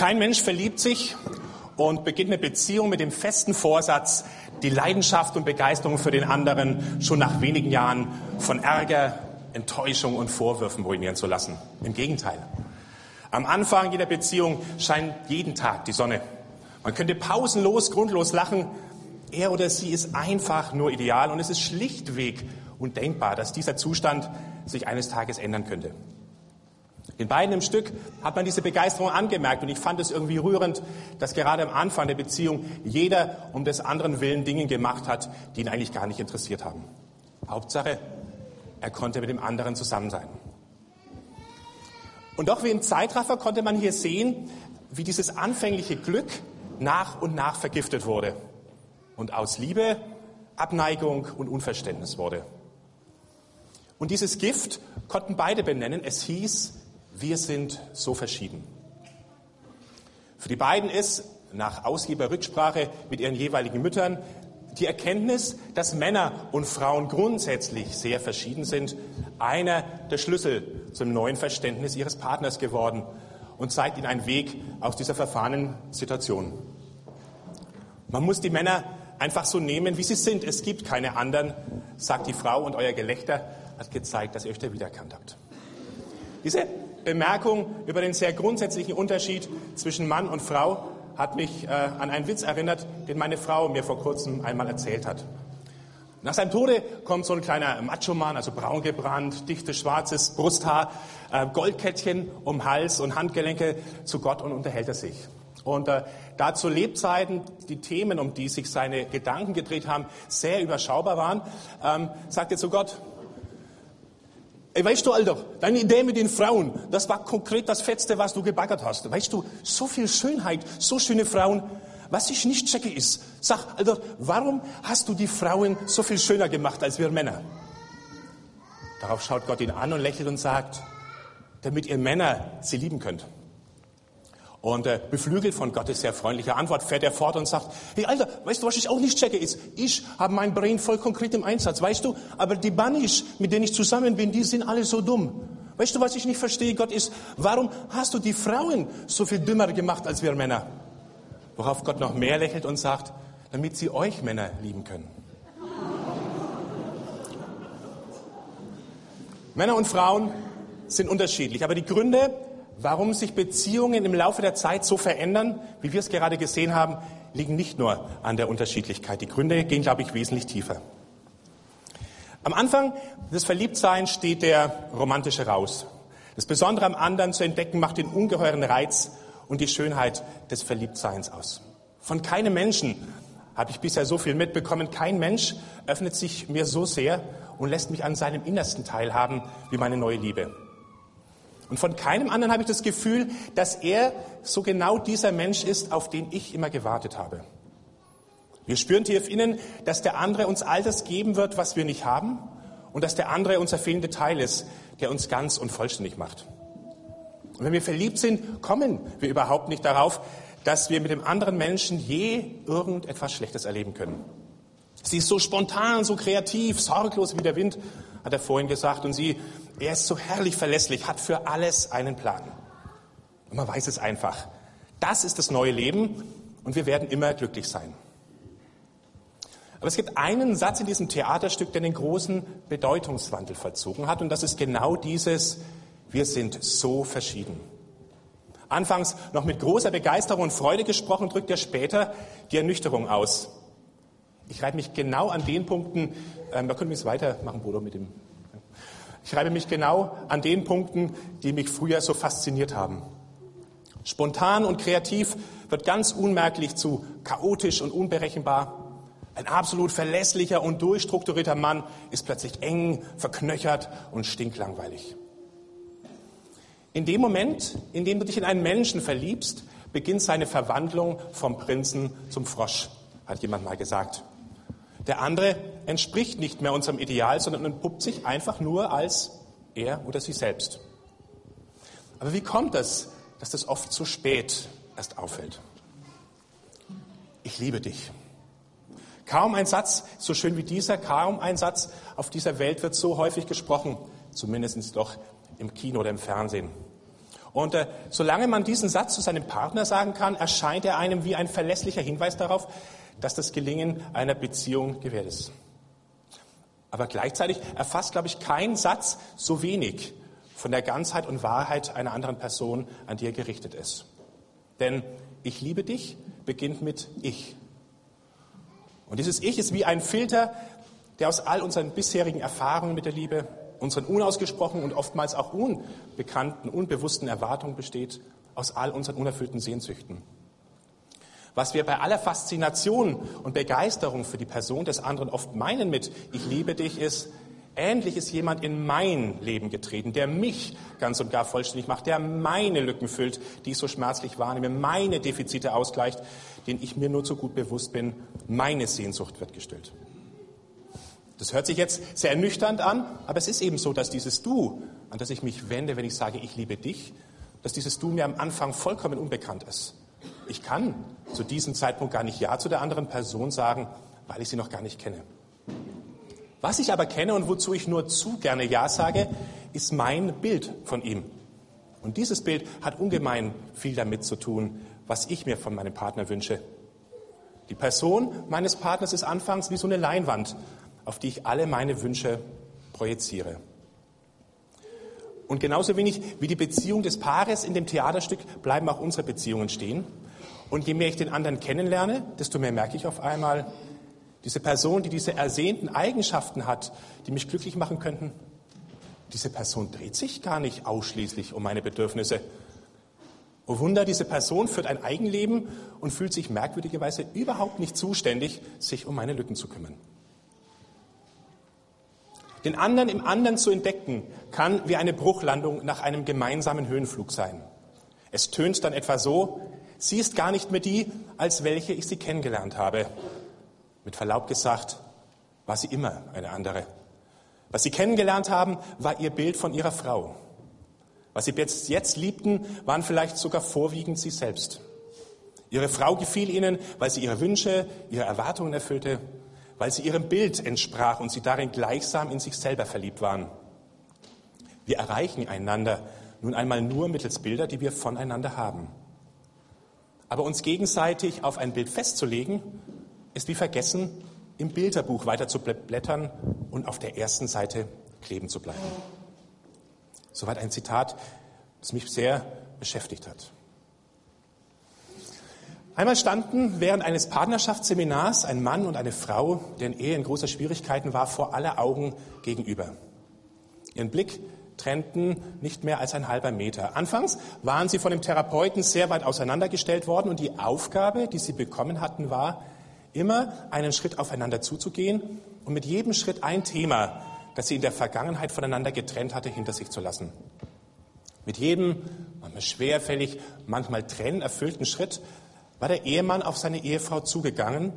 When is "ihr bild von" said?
429.20-429.72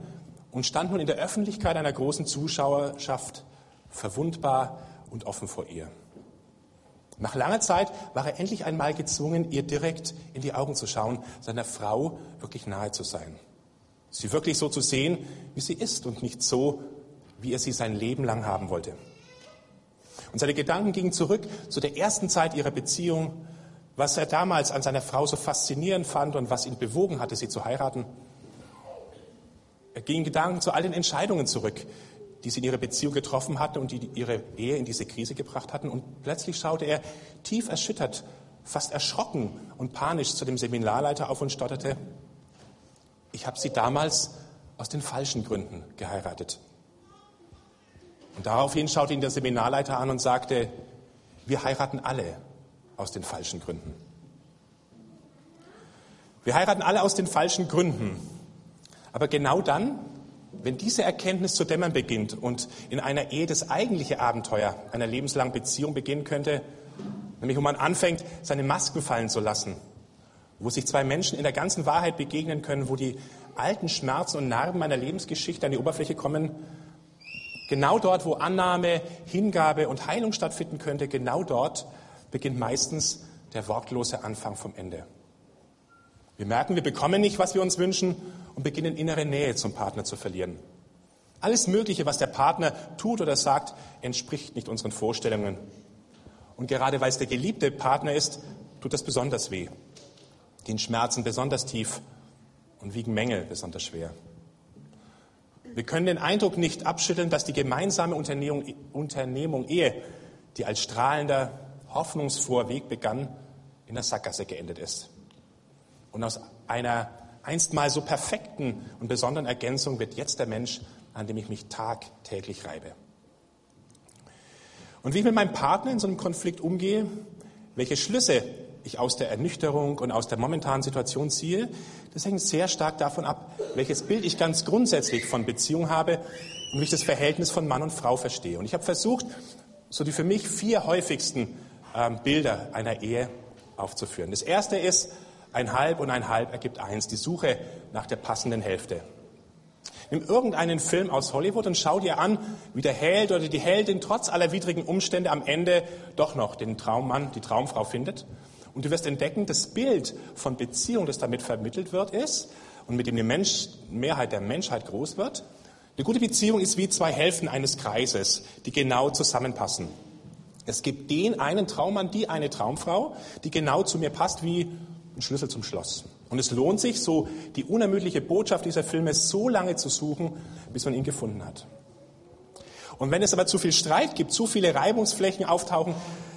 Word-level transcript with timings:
und 0.52 0.66
stand 0.66 0.92
nun 0.92 1.00
in 1.00 1.08
der 1.08 1.18
Öffentlichkeit 1.18 1.76
einer 1.76 1.94
großen 1.94 2.26
Zuschauerschaft 2.26 3.44
verwundbar 3.90 4.80
und 5.12 5.26
offen 5.26 5.48
vor 5.48 5.68
ihr. 5.68 5.90
Nach 7.20 7.36
langer 7.36 7.60
Zeit 7.60 7.92
war 8.16 8.26
er 8.26 8.40
endlich 8.40 8.66
einmal 8.66 8.94
gezwungen, 8.94 9.52
ihr 9.52 9.64
direkt 9.64 10.16
in 10.34 10.42
die 10.42 10.54
Augen 10.54 10.76
zu 10.76 10.88
schauen, 10.88 11.20
seiner 11.42 11.64
Frau 11.64 12.18
wirklich 12.40 12.66
nahe 12.66 12.92
zu 12.92 13.04
sein. 13.04 13.36
Sie 14.10 14.32
wirklich 14.32 14.58
so 14.58 14.70
zu 14.70 14.82
sehen, 14.82 15.20
wie 15.54 15.62
sie 15.62 15.74
ist 15.74 16.06
und 16.06 16.24
nicht 16.24 16.42
so, 16.42 16.82
wie 17.40 17.54
er 17.54 17.60
sie 17.60 17.72
sein 17.72 17.96
Leben 17.96 18.24
lang 18.24 18.46
haben 18.46 18.70
wollte. 18.70 18.94
Und 20.32 20.40
seine 20.40 20.54
Gedanken 20.54 20.92
gingen 20.92 21.12
zurück 21.12 21.42
zu 21.70 21.80
der 21.80 21.98
ersten 21.98 22.30
Zeit 22.30 22.56
ihrer 22.56 22.72
Beziehung, 22.72 23.46
was 23.96 24.18
er 24.18 24.26
damals 24.26 24.72
an 24.72 24.82
seiner 24.82 25.02
Frau 25.02 25.26
so 25.26 25.36
faszinierend 25.36 26.08
fand 26.08 26.36
und 26.36 26.50
was 26.50 26.66
ihn 26.66 26.78
bewogen 26.78 27.20
hatte, 27.20 27.36
sie 27.36 27.48
zu 27.48 27.64
heiraten. 27.64 28.06
Er 29.94 30.02
ging 30.02 30.24
Gedanken 30.24 30.62
zu 30.62 30.72
all 30.72 30.82
den 30.82 30.94
Entscheidungen 30.94 31.46
zurück, 31.46 31.86
die 32.44 32.50
sie 32.50 32.60
in 32.60 32.66
ihrer 32.66 32.78
Beziehung 32.78 33.14
getroffen 33.14 33.60
hatten 33.60 33.80
und 33.80 33.92
die 33.92 34.10
ihre 34.16 34.42
Ehe 34.58 34.78
in 34.78 34.86
diese 34.86 35.06
Krise 35.06 35.36
gebracht 35.36 35.74
hatten. 35.74 35.90
Und 35.90 36.24
plötzlich 36.24 36.58
schaute 36.58 36.86
er 36.86 37.02
tief 37.44 37.70
erschüttert, 37.70 38.24
fast 38.64 38.92
erschrocken 38.92 39.52
und 39.78 39.94
panisch 39.94 40.34
zu 40.34 40.46
dem 40.46 40.58
Seminarleiter 40.58 41.30
auf 41.30 41.42
und 41.42 41.52
stotterte, 41.52 41.96
ich 43.32 43.48
habe 43.48 43.60
sie 43.60 43.70
damals 43.72 44.32
aus 44.78 44.90
den 44.90 45.02
falschen 45.02 45.44
Gründen 45.44 45.84
geheiratet. 45.98 46.60
Und 48.36 48.46
daraufhin 48.46 48.88
schaute 48.88 49.14
ihn 49.14 49.22
der 49.22 49.30
Seminarleiter 49.30 50.00
an 50.00 50.10
und 50.10 50.20
sagte, 50.20 50.70
wir 51.46 51.64
heiraten 51.64 52.00
alle 52.00 52.38
aus 52.98 53.12
den 53.12 53.24
falschen 53.24 53.60
Gründen. 53.60 53.94
Wir 56.44 56.56
heiraten 56.56 56.82
alle 56.82 57.02
aus 57.02 57.16
den 57.16 57.28
falschen 57.28 57.68
Gründen. 57.68 58.20
Aber 59.14 59.28
genau 59.28 59.62
dann, 59.62 60.00
wenn 60.52 60.78
diese 60.78 61.04
Erkenntnis 61.04 61.56
zu 61.56 61.64
dämmern 61.64 61.94
beginnt 61.94 62.34
und 62.42 62.68
in 62.90 63.00
einer 63.00 63.32
Ehe 63.32 63.46
das 63.46 63.70
eigentliche 63.70 64.20
Abenteuer 64.20 64.76
einer 64.92 65.08
lebenslangen 65.08 65.54
Beziehung 65.54 65.94
beginnen 65.94 66.24
könnte, 66.24 66.62
nämlich 67.40 67.58
wo 67.58 67.62
man 67.62 67.76
anfängt, 67.76 68.24
seine 68.42 68.64
Masken 68.64 69.02
fallen 69.02 69.30
zu 69.30 69.40
lassen, 69.40 69.76
wo 70.60 70.70
sich 70.70 70.86
zwei 70.86 71.04
Menschen 71.04 71.38
in 71.38 71.44
der 71.44 71.54
ganzen 71.54 71.86
Wahrheit 71.86 72.18
begegnen 72.18 72.62
können, 72.62 72.90
wo 72.90 72.96
die 72.96 73.18
alten 73.56 73.90
Schmerzen 73.90 74.38
und 74.38 74.48
Narben 74.48 74.80
meiner 74.80 74.98
Lebensgeschichte 74.98 75.66
an 75.66 75.72
die 75.72 75.78
Oberfläche 75.78 76.16
kommen, 76.16 76.52
genau 77.70 78.00
dort, 78.00 78.26
wo 78.26 78.34
Annahme, 78.34 79.02
Hingabe 79.26 79.88
und 79.88 80.08
Heilung 80.08 80.34
stattfinden 80.34 80.78
könnte, 80.78 81.08
genau 81.08 81.44
dort 81.44 81.86
beginnt 82.34 82.58
meistens 82.58 83.24
der 83.54 83.68
wortlose 83.68 84.24
Anfang 84.24 84.56
vom 84.56 84.74
Ende. 84.76 85.06
Wir 86.36 86.48
merken, 86.48 86.74
wir 86.74 86.82
bekommen 86.82 87.22
nicht, 87.22 87.38
was 87.38 87.54
wir 87.54 87.62
uns 87.62 87.78
wünschen 87.78 88.16
und 88.56 88.64
beginnen 88.64 88.98
innere 88.98 89.24
Nähe 89.24 89.54
zum 89.54 89.74
Partner 89.74 90.04
zu 90.04 90.16
verlieren. 90.16 90.58
Alles 91.42 91.68
Mögliche, 91.68 92.08
was 92.08 92.18
der 92.18 92.26
Partner 92.28 92.74
tut 92.98 93.22
oder 93.22 93.36
sagt, 93.36 93.76
entspricht 94.02 94.56
nicht 94.56 94.68
unseren 94.68 94.92
Vorstellungen. 94.92 95.58
Und 96.58 96.68
gerade 96.68 97.02
weil 97.02 97.10
es 97.10 97.20
der 97.20 97.28
geliebte 97.28 97.70
Partner 97.70 98.14
ist, 98.14 98.40
tut 98.82 98.94
das 98.94 99.04
besonders 99.04 99.52
weh. 99.52 99.70
Den 100.68 100.80
Schmerzen 100.80 101.24
besonders 101.24 101.68
tief 101.68 102.02
und 102.82 102.96
wiegen 102.96 103.14
Mängel 103.14 103.46
besonders 103.46 103.84
schwer. 103.84 104.12
Wir 105.64 105.84
können 105.84 106.08
den 106.08 106.18
Eindruck 106.18 106.58
nicht 106.58 106.88
abschütteln, 106.88 107.30
dass 107.30 107.46
die 107.46 107.54
gemeinsame 107.54 108.16
Unternehmung, 108.16 108.74
Unternehmung 108.92 109.68
Ehe, 109.68 110.02
die 110.58 110.66
als 110.66 110.82
strahlender, 110.82 111.60
hoffnungsfroher 111.94 112.70
Weg 112.70 112.90
begann, 112.90 113.28
in 113.86 113.96
der 113.96 114.04
Sackgasse 114.04 114.46
geendet 114.46 114.80
ist. 114.80 115.10
Und 116.12 116.24
aus 116.24 116.40
einer 116.68 117.10
einstmal 117.44 117.90
so 117.90 118.02
perfekten 118.02 118.86
und 119.00 119.08
besonderen 119.08 119.46
Ergänzung 119.46 120.00
wird 120.00 120.16
jetzt 120.16 120.40
der 120.40 120.48
Mensch, 120.48 120.82
an 121.14 121.28
dem 121.28 121.38
ich 121.38 121.50
mich 121.50 121.66
tagtäglich 121.66 122.66
reibe. 122.66 122.94
Und 125.04 125.14
wie 125.14 125.20
ich 125.20 125.26
mit 125.26 125.36
meinem 125.36 125.52
Partner 125.52 125.92
in 125.92 126.00
so 126.00 126.08
einem 126.08 126.18
Konflikt 126.18 126.62
umgehe, 126.62 127.06
welche 127.76 127.98
Schlüsse 127.98 128.44
ich 128.86 129.00
aus 129.00 129.18
der 129.18 129.30
Ernüchterung 129.30 129.98
und 129.98 130.12
aus 130.12 130.28
der 130.28 130.38
momentanen 130.38 130.82
Situation 130.82 131.30
ziehe, 131.30 131.70
das 132.14 132.26
hängt 132.26 132.42
sehr 132.42 132.68
stark 132.68 132.98
davon 132.98 133.26
ab, 133.26 133.60
welches 133.76 134.04
Bild 134.04 134.24
ich 134.24 134.38
ganz 134.38 134.66
grundsätzlich 134.66 135.26
von 135.26 135.46
Beziehung 135.46 135.90
habe 135.90 136.20
und 136.74 136.80
wie 136.80 136.84
ich 136.84 136.90
das 136.90 137.04
Verhältnis 137.04 137.52
von 137.52 137.68
Mann 137.68 137.82
und 137.82 137.92
Frau 137.92 138.18
verstehe. 138.18 138.58
Und 138.60 138.66
ich 138.66 138.74
habe 138.74 138.84
versucht, 138.84 139.26
so 139.90 140.04
die 140.04 140.12
für 140.12 140.24
mich 140.24 140.48
vier 140.48 140.86
häufigsten 140.86 141.58
ähm, 141.96 142.20
Bilder 142.24 142.70
einer 142.74 143.02
Ehe 143.02 143.30
aufzuführen. 143.78 144.32
Das 144.32 144.42
erste 144.42 144.78
ist, 144.78 145.14
ein 145.52 145.74
Halb 145.74 146.00
und 146.00 146.10
ein 146.10 146.28
Halb 146.30 146.52
ergibt 146.52 146.80
eins, 146.80 147.08
die 147.08 147.16
Suche 147.16 147.58
nach 147.92 148.08
der 148.08 148.16
passenden 148.16 148.62
Hälfte. 148.62 149.02
Nimm 150.10 150.24
irgendeinen 150.24 150.80
Film 150.80 151.10
aus 151.10 151.34
Hollywood 151.34 151.68
und 151.68 151.78
schau 151.78 152.00
dir 152.00 152.20
an, 152.20 152.38
wie 152.74 152.82
der 152.82 152.94
Held 152.94 153.32
oder 153.32 153.48
die 153.48 153.60
Heldin 153.60 154.02
trotz 154.02 154.30
aller 154.30 154.52
widrigen 154.52 154.84
Umstände 154.84 155.32
am 155.32 155.44
Ende 155.46 155.84
doch 156.16 156.36
noch 156.36 156.56
den 156.56 156.78
Traummann, 156.78 157.32
die 157.34 157.42
Traumfrau 157.42 157.84
findet. 157.84 158.26
Und 158.74 158.86
du 158.86 158.92
wirst 158.92 159.06
entdecken, 159.06 159.46
das 159.46 159.68
Bild 159.68 160.16
von 160.36 160.58
Beziehung, 160.58 161.06
das 161.06 161.20
damit 161.20 161.42
vermittelt 161.42 161.94
wird, 161.94 162.12
ist, 162.12 162.52
und 162.88 162.96
mit 162.96 163.08
dem 163.08 163.16
die 163.16 163.24
Mensch, 163.24 163.70
Mehrheit 163.90 164.32
der 164.32 164.42
Menschheit 164.42 164.86
groß 164.88 165.18
wird, 165.18 165.44
eine 165.96 166.04
gute 166.04 166.20
Beziehung 166.20 166.60
ist 166.60 166.78
wie 166.78 166.90
zwei 166.90 167.12
Hälften 167.12 167.48
eines 167.48 167.78
Kreises, 167.78 168.44
die 168.66 168.72
genau 168.72 169.12
zusammenpassen. 169.12 169.90
Es 170.66 170.82
gibt 170.82 171.12
den 171.12 171.40
einen 171.40 171.68
Traummann, 171.68 172.12
die 172.12 172.30
eine 172.30 172.50
Traumfrau, 172.50 173.16
die 173.44 173.52
genau 173.52 173.84
zu 173.84 173.98
mir 173.98 174.10
passt 174.10 174.44
wie 174.44 174.70
ein 175.16 175.22
Schlüssel 175.22 175.50
zum 175.50 175.64
Schloss. 175.64 176.06
Und 176.30 176.40
es 176.40 176.52
lohnt 176.52 176.80
sich, 176.80 177.02
so 177.02 177.28
die 177.56 177.64
unermüdliche 177.64 178.22
Botschaft 178.22 178.66
dieser 178.66 178.84
Filme 178.84 179.14
so 179.14 179.50
lange 179.50 179.76
zu 179.76 179.90
suchen, 179.90 180.34
bis 180.72 180.86
man 180.86 180.94
ihn 180.94 181.04
gefunden 181.04 181.46
hat. 181.46 181.68
Und 182.98 183.12
wenn 183.12 183.22
es 183.22 183.34
aber 183.34 183.46
zu 183.46 183.58
viel 183.58 183.72
Streit 183.72 184.16
gibt, 184.16 184.32
zu 184.32 184.48
viele 184.48 184.74
Reibungsflächen 184.74 185.46
auftauchen, 185.46 185.94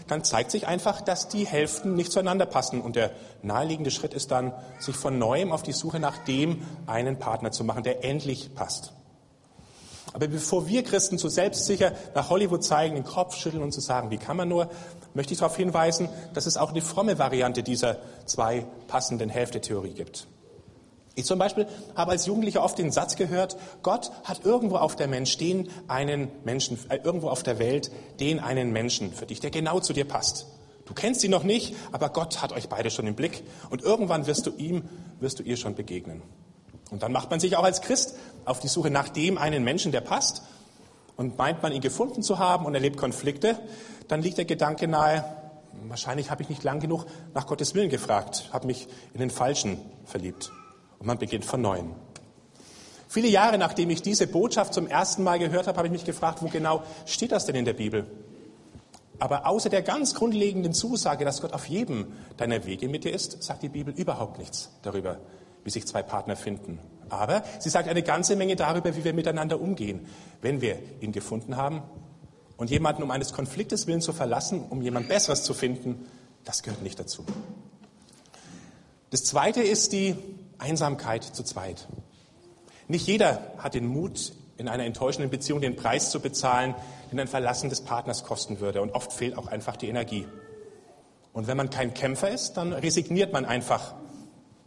dann 0.08 0.24
zeigt 0.24 0.50
sich 0.50 0.66
einfach, 0.66 1.00
dass 1.00 1.28
die 1.28 1.46
Hälften 1.46 1.94
nicht 1.94 2.12
zueinander 2.12 2.46
passen. 2.46 2.80
Und 2.80 2.96
der 2.96 3.10
naheliegende 3.42 3.90
Schritt 3.90 4.14
ist 4.14 4.30
dann, 4.30 4.52
sich 4.78 4.96
von 4.96 5.18
neuem 5.18 5.52
auf 5.52 5.62
die 5.62 5.72
Suche 5.72 6.00
nach 6.00 6.18
dem 6.18 6.62
einen 6.86 7.18
Partner 7.18 7.50
zu 7.50 7.64
machen, 7.64 7.82
der 7.82 8.04
endlich 8.04 8.54
passt. 8.54 8.92
Aber 10.12 10.28
bevor 10.28 10.66
wir 10.68 10.82
Christen 10.82 11.18
zu 11.18 11.28
selbstsicher 11.28 11.92
nach 12.14 12.30
Hollywood 12.30 12.64
zeigen, 12.64 12.94
den 12.94 13.04
Kopf 13.04 13.36
schütteln 13.36 13.62
und 13.62 13.72
zu 13.72 13.80
sagen, 13.80 14.10
wie 14.10 14.18
kann 14.18 14.36
man 14.36 14.48
nur, 14.48 14.70
möchte 15.14 15.32
ich 15.32 15.40
darauf 15.40 15.56
hinweisen, 15.56 16.08
dass 16.34 16.46
es 16.46 16.56
auch 16.56 16.70
eine 16.70 16.82
fromme 16.82 17.18
Variante 17.18 17.62
dieser 17.62 17.98
zwei 18.24 18.66
passenden 18.86 19.28
Hälfte-Theorie 19.28 19.94
gibt. 19.94 20.28
Ich 21.18 21.24
zum 21.24 21.38
Beispiel 21.38 21.66
habe 21.94 22.10
als 22.10 22.26
Jugendlicher 22.26 22.62
oft 22.62 22.78
den 22.78 22.92
Satz 22.92 23.16
gehört, 23.16 23.56
Gott 23.82 24.12
hat 24.24 24.44
irgendwo 24.44 24.76
auf 24.76 24.96
der 24.96 25.08
Mensch 25.08 25.38
den 25.38 25.70
einen 25.88 26.28
Menschen, 26.44 26.78
äh, 26.90 26.98
irgendwo 27.02 27.28
auf 27.28 27.42
der 27.42 27.58
Welt 27.58 27.90
den 28.20 28.38
einen 28.38 28.70
Menschen 28.70 29.12
für 29.12 29.24
dich, 29.24 29.40
der 29.40 29.50
genau 29.50 29.80
zu 29.80 29.94
dir 29.94 30.04
passt. 30.04 30.46
Du 30.84 30.92
kennst 30.92 31.24
ihn 31.24 31.30
noch 31.30 31.42
nicht, 31.42 31.74
aber 31.90 32.10
Gott 32.10 32.42
hat 32.42 32.52
euch 32.52 32.68
beide 32.68 32.90
schon 32.90 33.06
im 33.06 33.16
Blick 33.16 33.42
und 33.70 33.82
irgendwann 33.82 34.26
wirst 34.26 34.46
du 34.46 34.52
ihm, 34.56 34.84
wirst 35.18 35.38
du 35.38 35.42
ihr 35.42 35.56
schon 35.56 35.74
begegnen. 35.74 36.22
Und 36.90 37.02
dann 37.02 37.12
macht 37.12 37.30
man 37.30 37.40
sich 37.40 37.56
auch 37.56 37.64
als 37.64 37.80
Christ 37.80 38.14
auf 38.44 38.60
die 38.60 38.68
Suche 38.68 38.90
nach 38.90 39.08
dem 39.08 39.38
einen 39.38 39.64
Menschen, 39.64 39.92
der 39.92 40.00
passt 40.00 40.42
und 41.16 41.36
meint 41.38 41.62
man 41.62 41.72
ihn 41.72 41.80
gefunden 41.80 42.22
zu 42.22 42.38
haben 42.38 42.64
und 42.64 42.74
erlebt 42.74 42.96
Konflikte, 42.96 43.58
dann 44.08 44.22
liegt 44.22 44.38
der 44.38 44.44
Gedanke 44.44 44.86
nahe, 44.86 45.24
wahrscheinlich 45.88 46.30
habe 46.30 46.42
ich 46.42 46.48
nicht 46.48 46.62
lang 46.62 46.80
genug 46.80 47.06
nach 47.34 47.46
Gottes 47.46 47.74
Willen 47.74 47.90
gefragt, 47.90 48.50
habe 48.52 48.66
mich 48.66 48.86
in 49.14 49.20
den 49.20 49.30
Falschen 49.30 49.78
verliebt. 50.04 50.52
Und 50.98 51.06
man 51.06 51.18
beginnt 51.18 51.44
von 51.44 51.60
neuem. 51.60 51.94
Viele 53.08 53.28
Jahre 53.28 53.58
nachdem 53.58 53.90
ich 53.90 54.02
diese 54.02 54.26
Botschaft 54.26 54.74
zum 54.74 54.86
ersten 54.86 55.22
Mal 55.22 55.38
gehört 55.38 55.66
habe, 55.66 55.78
habe 55.78 55.88
ich 55.88 55.92
mich 55.92 56.04
gefragt, 56.04 56.42
wo 56.42 56.48
genau 56.48 56.82
steht 57.04 57.32
das 57.32 57.46
denn 57.46 57.54
in 57.54 57.64
der 57.64 57.72
Bibel? 57.72 58.06
Aber 59.18 59.46
außer 59.46 59.70
der 59.70 59.82
ganz 59.82 60.14
grundlegenden 60.14 60.72
Zusage, 60.74 61.24
dass 61.24 61.40
Gott 61.40 61.52
auf 61.52 61.66
jedem 61.66 62.12
deiner 62.36 62.66
Wege 62.66 62.88
mit 62.88 63.04
dir 63.04 63.12
ist, 63.12 63.42
sagt 63.42 63.62
die 63.62 63.68
Bibel 63.68 63.94
überhaupt 63.94 64.38
nichts 64.38 64.70
darüber, 64.82 65.18
wie 65.66 65.70
sich 65.70 65.86
zwei 65.86 66.02
Partner 66.02 66.36
finden. 66.36 66.78
Aber 67.08 67.42
sie 67.58 67.68
sagt 67.68 67.88
eine 67.88 68.02
ganze 68.02 68.36
Menge 68.36 68.56
darüber, 68.56 68.96
wie 68.96 69.04
wir 69.04 69.12
miteinander 69.12 69.60
umgehen, 69.60 70.06
wenn 70.40 70.60
wir 70.60 70.78
ihn 71.00 71.12
gefunden 71.12 71.56
haben. 71.56 71.82
Und 72.56 72.70
jemanden 72.70 73.02
um 73.02 73.10
eines 73.10 73.32
Konfliktes 73.32 73.86
willen 73.86 74.00
zu 74.00 74.12
verlassen, 74.12 74.64
um 74.70 74.80
jemand 74.80 75.08
Besseres 75.08 75.42
zu 75.42 75.52
finden, 75.52 76.06
das 76.44 76.62
gehört 76.62 76.82
nicht 76.82 76.98
dazu. 76.98 77.24
Das 79.10 79.24
Zweite 79.24 79.62
ist 79.62 79.92
die 79.92 80.16
Einsamkeit 80.58 81.24
zu 81.24 81.42
zweit. 81.42 81.86
Nicht 82.88 83.06
jeder 83.06 83.52
hat 83.58 83.74
den 83.74 83.86
Mut, 83.86 84.32
in 84.56 84.68
einer 84.68 84.84
enttäuschenden 84.84 85.30
Beziehung 85.30 85.60
den 85.60 85.76
Preis 85.76 86.10
zu 86.10 86.20
bezahlen, 86.20 86.74
den 87.10 87.20
ein 87.20 87.28
Verlassen 87.28 87.68
des 87.68 87.82
Partners 87.82 88.24
kosten 88.24 88.60
würde. 88.60 88.80
Und 88.80 88.92
oft 88.94 89.12
fehlt 89.12 89.36
auch 89.36 89.48
einfach 89.48 89.76
die 89.76 89.88
Energie. 89.88 90.26
Und 91.32 91.46
wenn 91.46 91.56
man 91.56 91.68
kein 91.68 91.92
Kämpfer 91.92 92.30
ist, 92.30 92.54
dann 92.54 92.72
resigniert 92.72 93.32
man 93.32 93.44
einfach, 93.44 93.94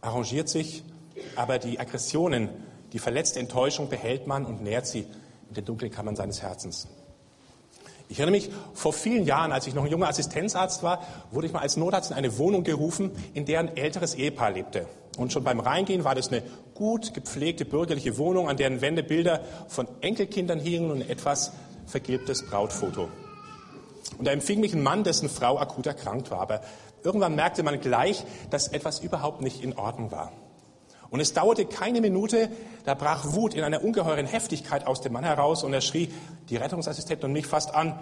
arrangiert 0.00 0.48
sich, 0.48 0.84
aber 1.36 1.58
die 1.58 1.78
Aggressionen, 1.78 2.48
die 2.92 2.98
verletzte 2.98 3.40
Enttäuschung 3.40 3.88
behält 3.88 4.26
man 4.26 4.44
und 4.44 4.62
nährt 4.62 4.86
sie 4.86 5.06
in 5.48 5.54
den 5.54 5.64
dunklen 5.64 5.90
Kammern 5.90 6.16
seines 6.16 6.42
Herzens. 6.42 6.88
Ich 8.08 8.18
erinnere 8.18 8.40
mich, 8.40 8.50
vor 8.74 8.92
vielen 8.92 9.24
Jahren, 9.24 9.52
als 9.52 9.68
ich 9.68 9.74
noch 9.74 9.84
ein 9.84 9.90
junger 9.90 10.08
Assistenzarzt 10.08 10.82
war, 10.82 11.06
wurde 11.30 11.46
ich 11.46 11.52
mal 11.52 11.60
als 11.60 11.76
Notarzt 11.76 12.10
in 12.10 12.16
eine 12.16 12.38
Wohnung 12.38 12.64
gerufen, 12.64 13.12
in 13.34 13.44
der 13.44 13.60
ein 13.60 13.76
älteres 13.76 14.16
Ehepaar 14.16 14.50
lebte. 14.50 14.86
Und 15.16 15.32
schon 15.32 15.44
beim 15.44 15.60
Reingehen 15.60 16.02
war 16.02 16.16
das 16.16 16.28
eine 16.28 16.42
gut 16.74 17.14
gepflegte 17.14 17.64
bürgerliche 17.64 18.18
Wohnung, 18.18 18.48
an 18.48 18.56
deren 18.56 18.80
Wände 18.80 19.04
Bilder 19.04 19.42
von 19.68 19.86
Enkelkindern 20.00 20.58
hingen 20.58 20.90
und 20.90 21.02
ein 21.02 21.08
etwas 21.08 21.52
vergilbtes 21.86 22.46
Brautfoto. 22.46 23.08
Und 24.18 24.26
da 24.26 24.32
empfing 24.32 24.60
mich 24.60 24.74
ein 24.74 24.82
Mann, 24.82 25.04
dessen 25.04 25.28
Frau 25.28 25.58
akut 25.58 25.86
erkrankt 25.86 26.32
war. 26.32 26.40
Aber 26.40 26.62
irgendwann 27.04 27.36
merkte 27.36 27.62
man 27.62 27.80
gleich, 27.80 28.24
dass 28.50 28.68
etwas 28.68 29.00
überhaupt 29.00 29.40
nicht 29.40 29.62
in 29.62 29.76
Ordnung 29.76 30.10
war. 30.10 30.32
Und 31.10 31.20
es 31.20 31.32
dauerte 31.32 31.64
keine 31.64 32.00
Minute, 32.00 32.50
da 32.84 32.94
brach 32.94 33.32
Wut 33.32 33.54
in 33.54 33.64
einer 33.64 33.82
ungeheuren 33.82 34.26
Heftigkeit 34.26 34.86
aus 34.86 35.00
dem 35.00 35.12
Mann 35.12 35.24
heraus 35.24 35.64
und 35.64 35.72
er 35.72 35.80
schrie 35.80 36.08
die 36.48 36.56
Rettungsassistentin 36.56 37.26
und 37.26 37.32
mich 37.32 37.46
fast 37.46 37.74
an, 37.74 37.98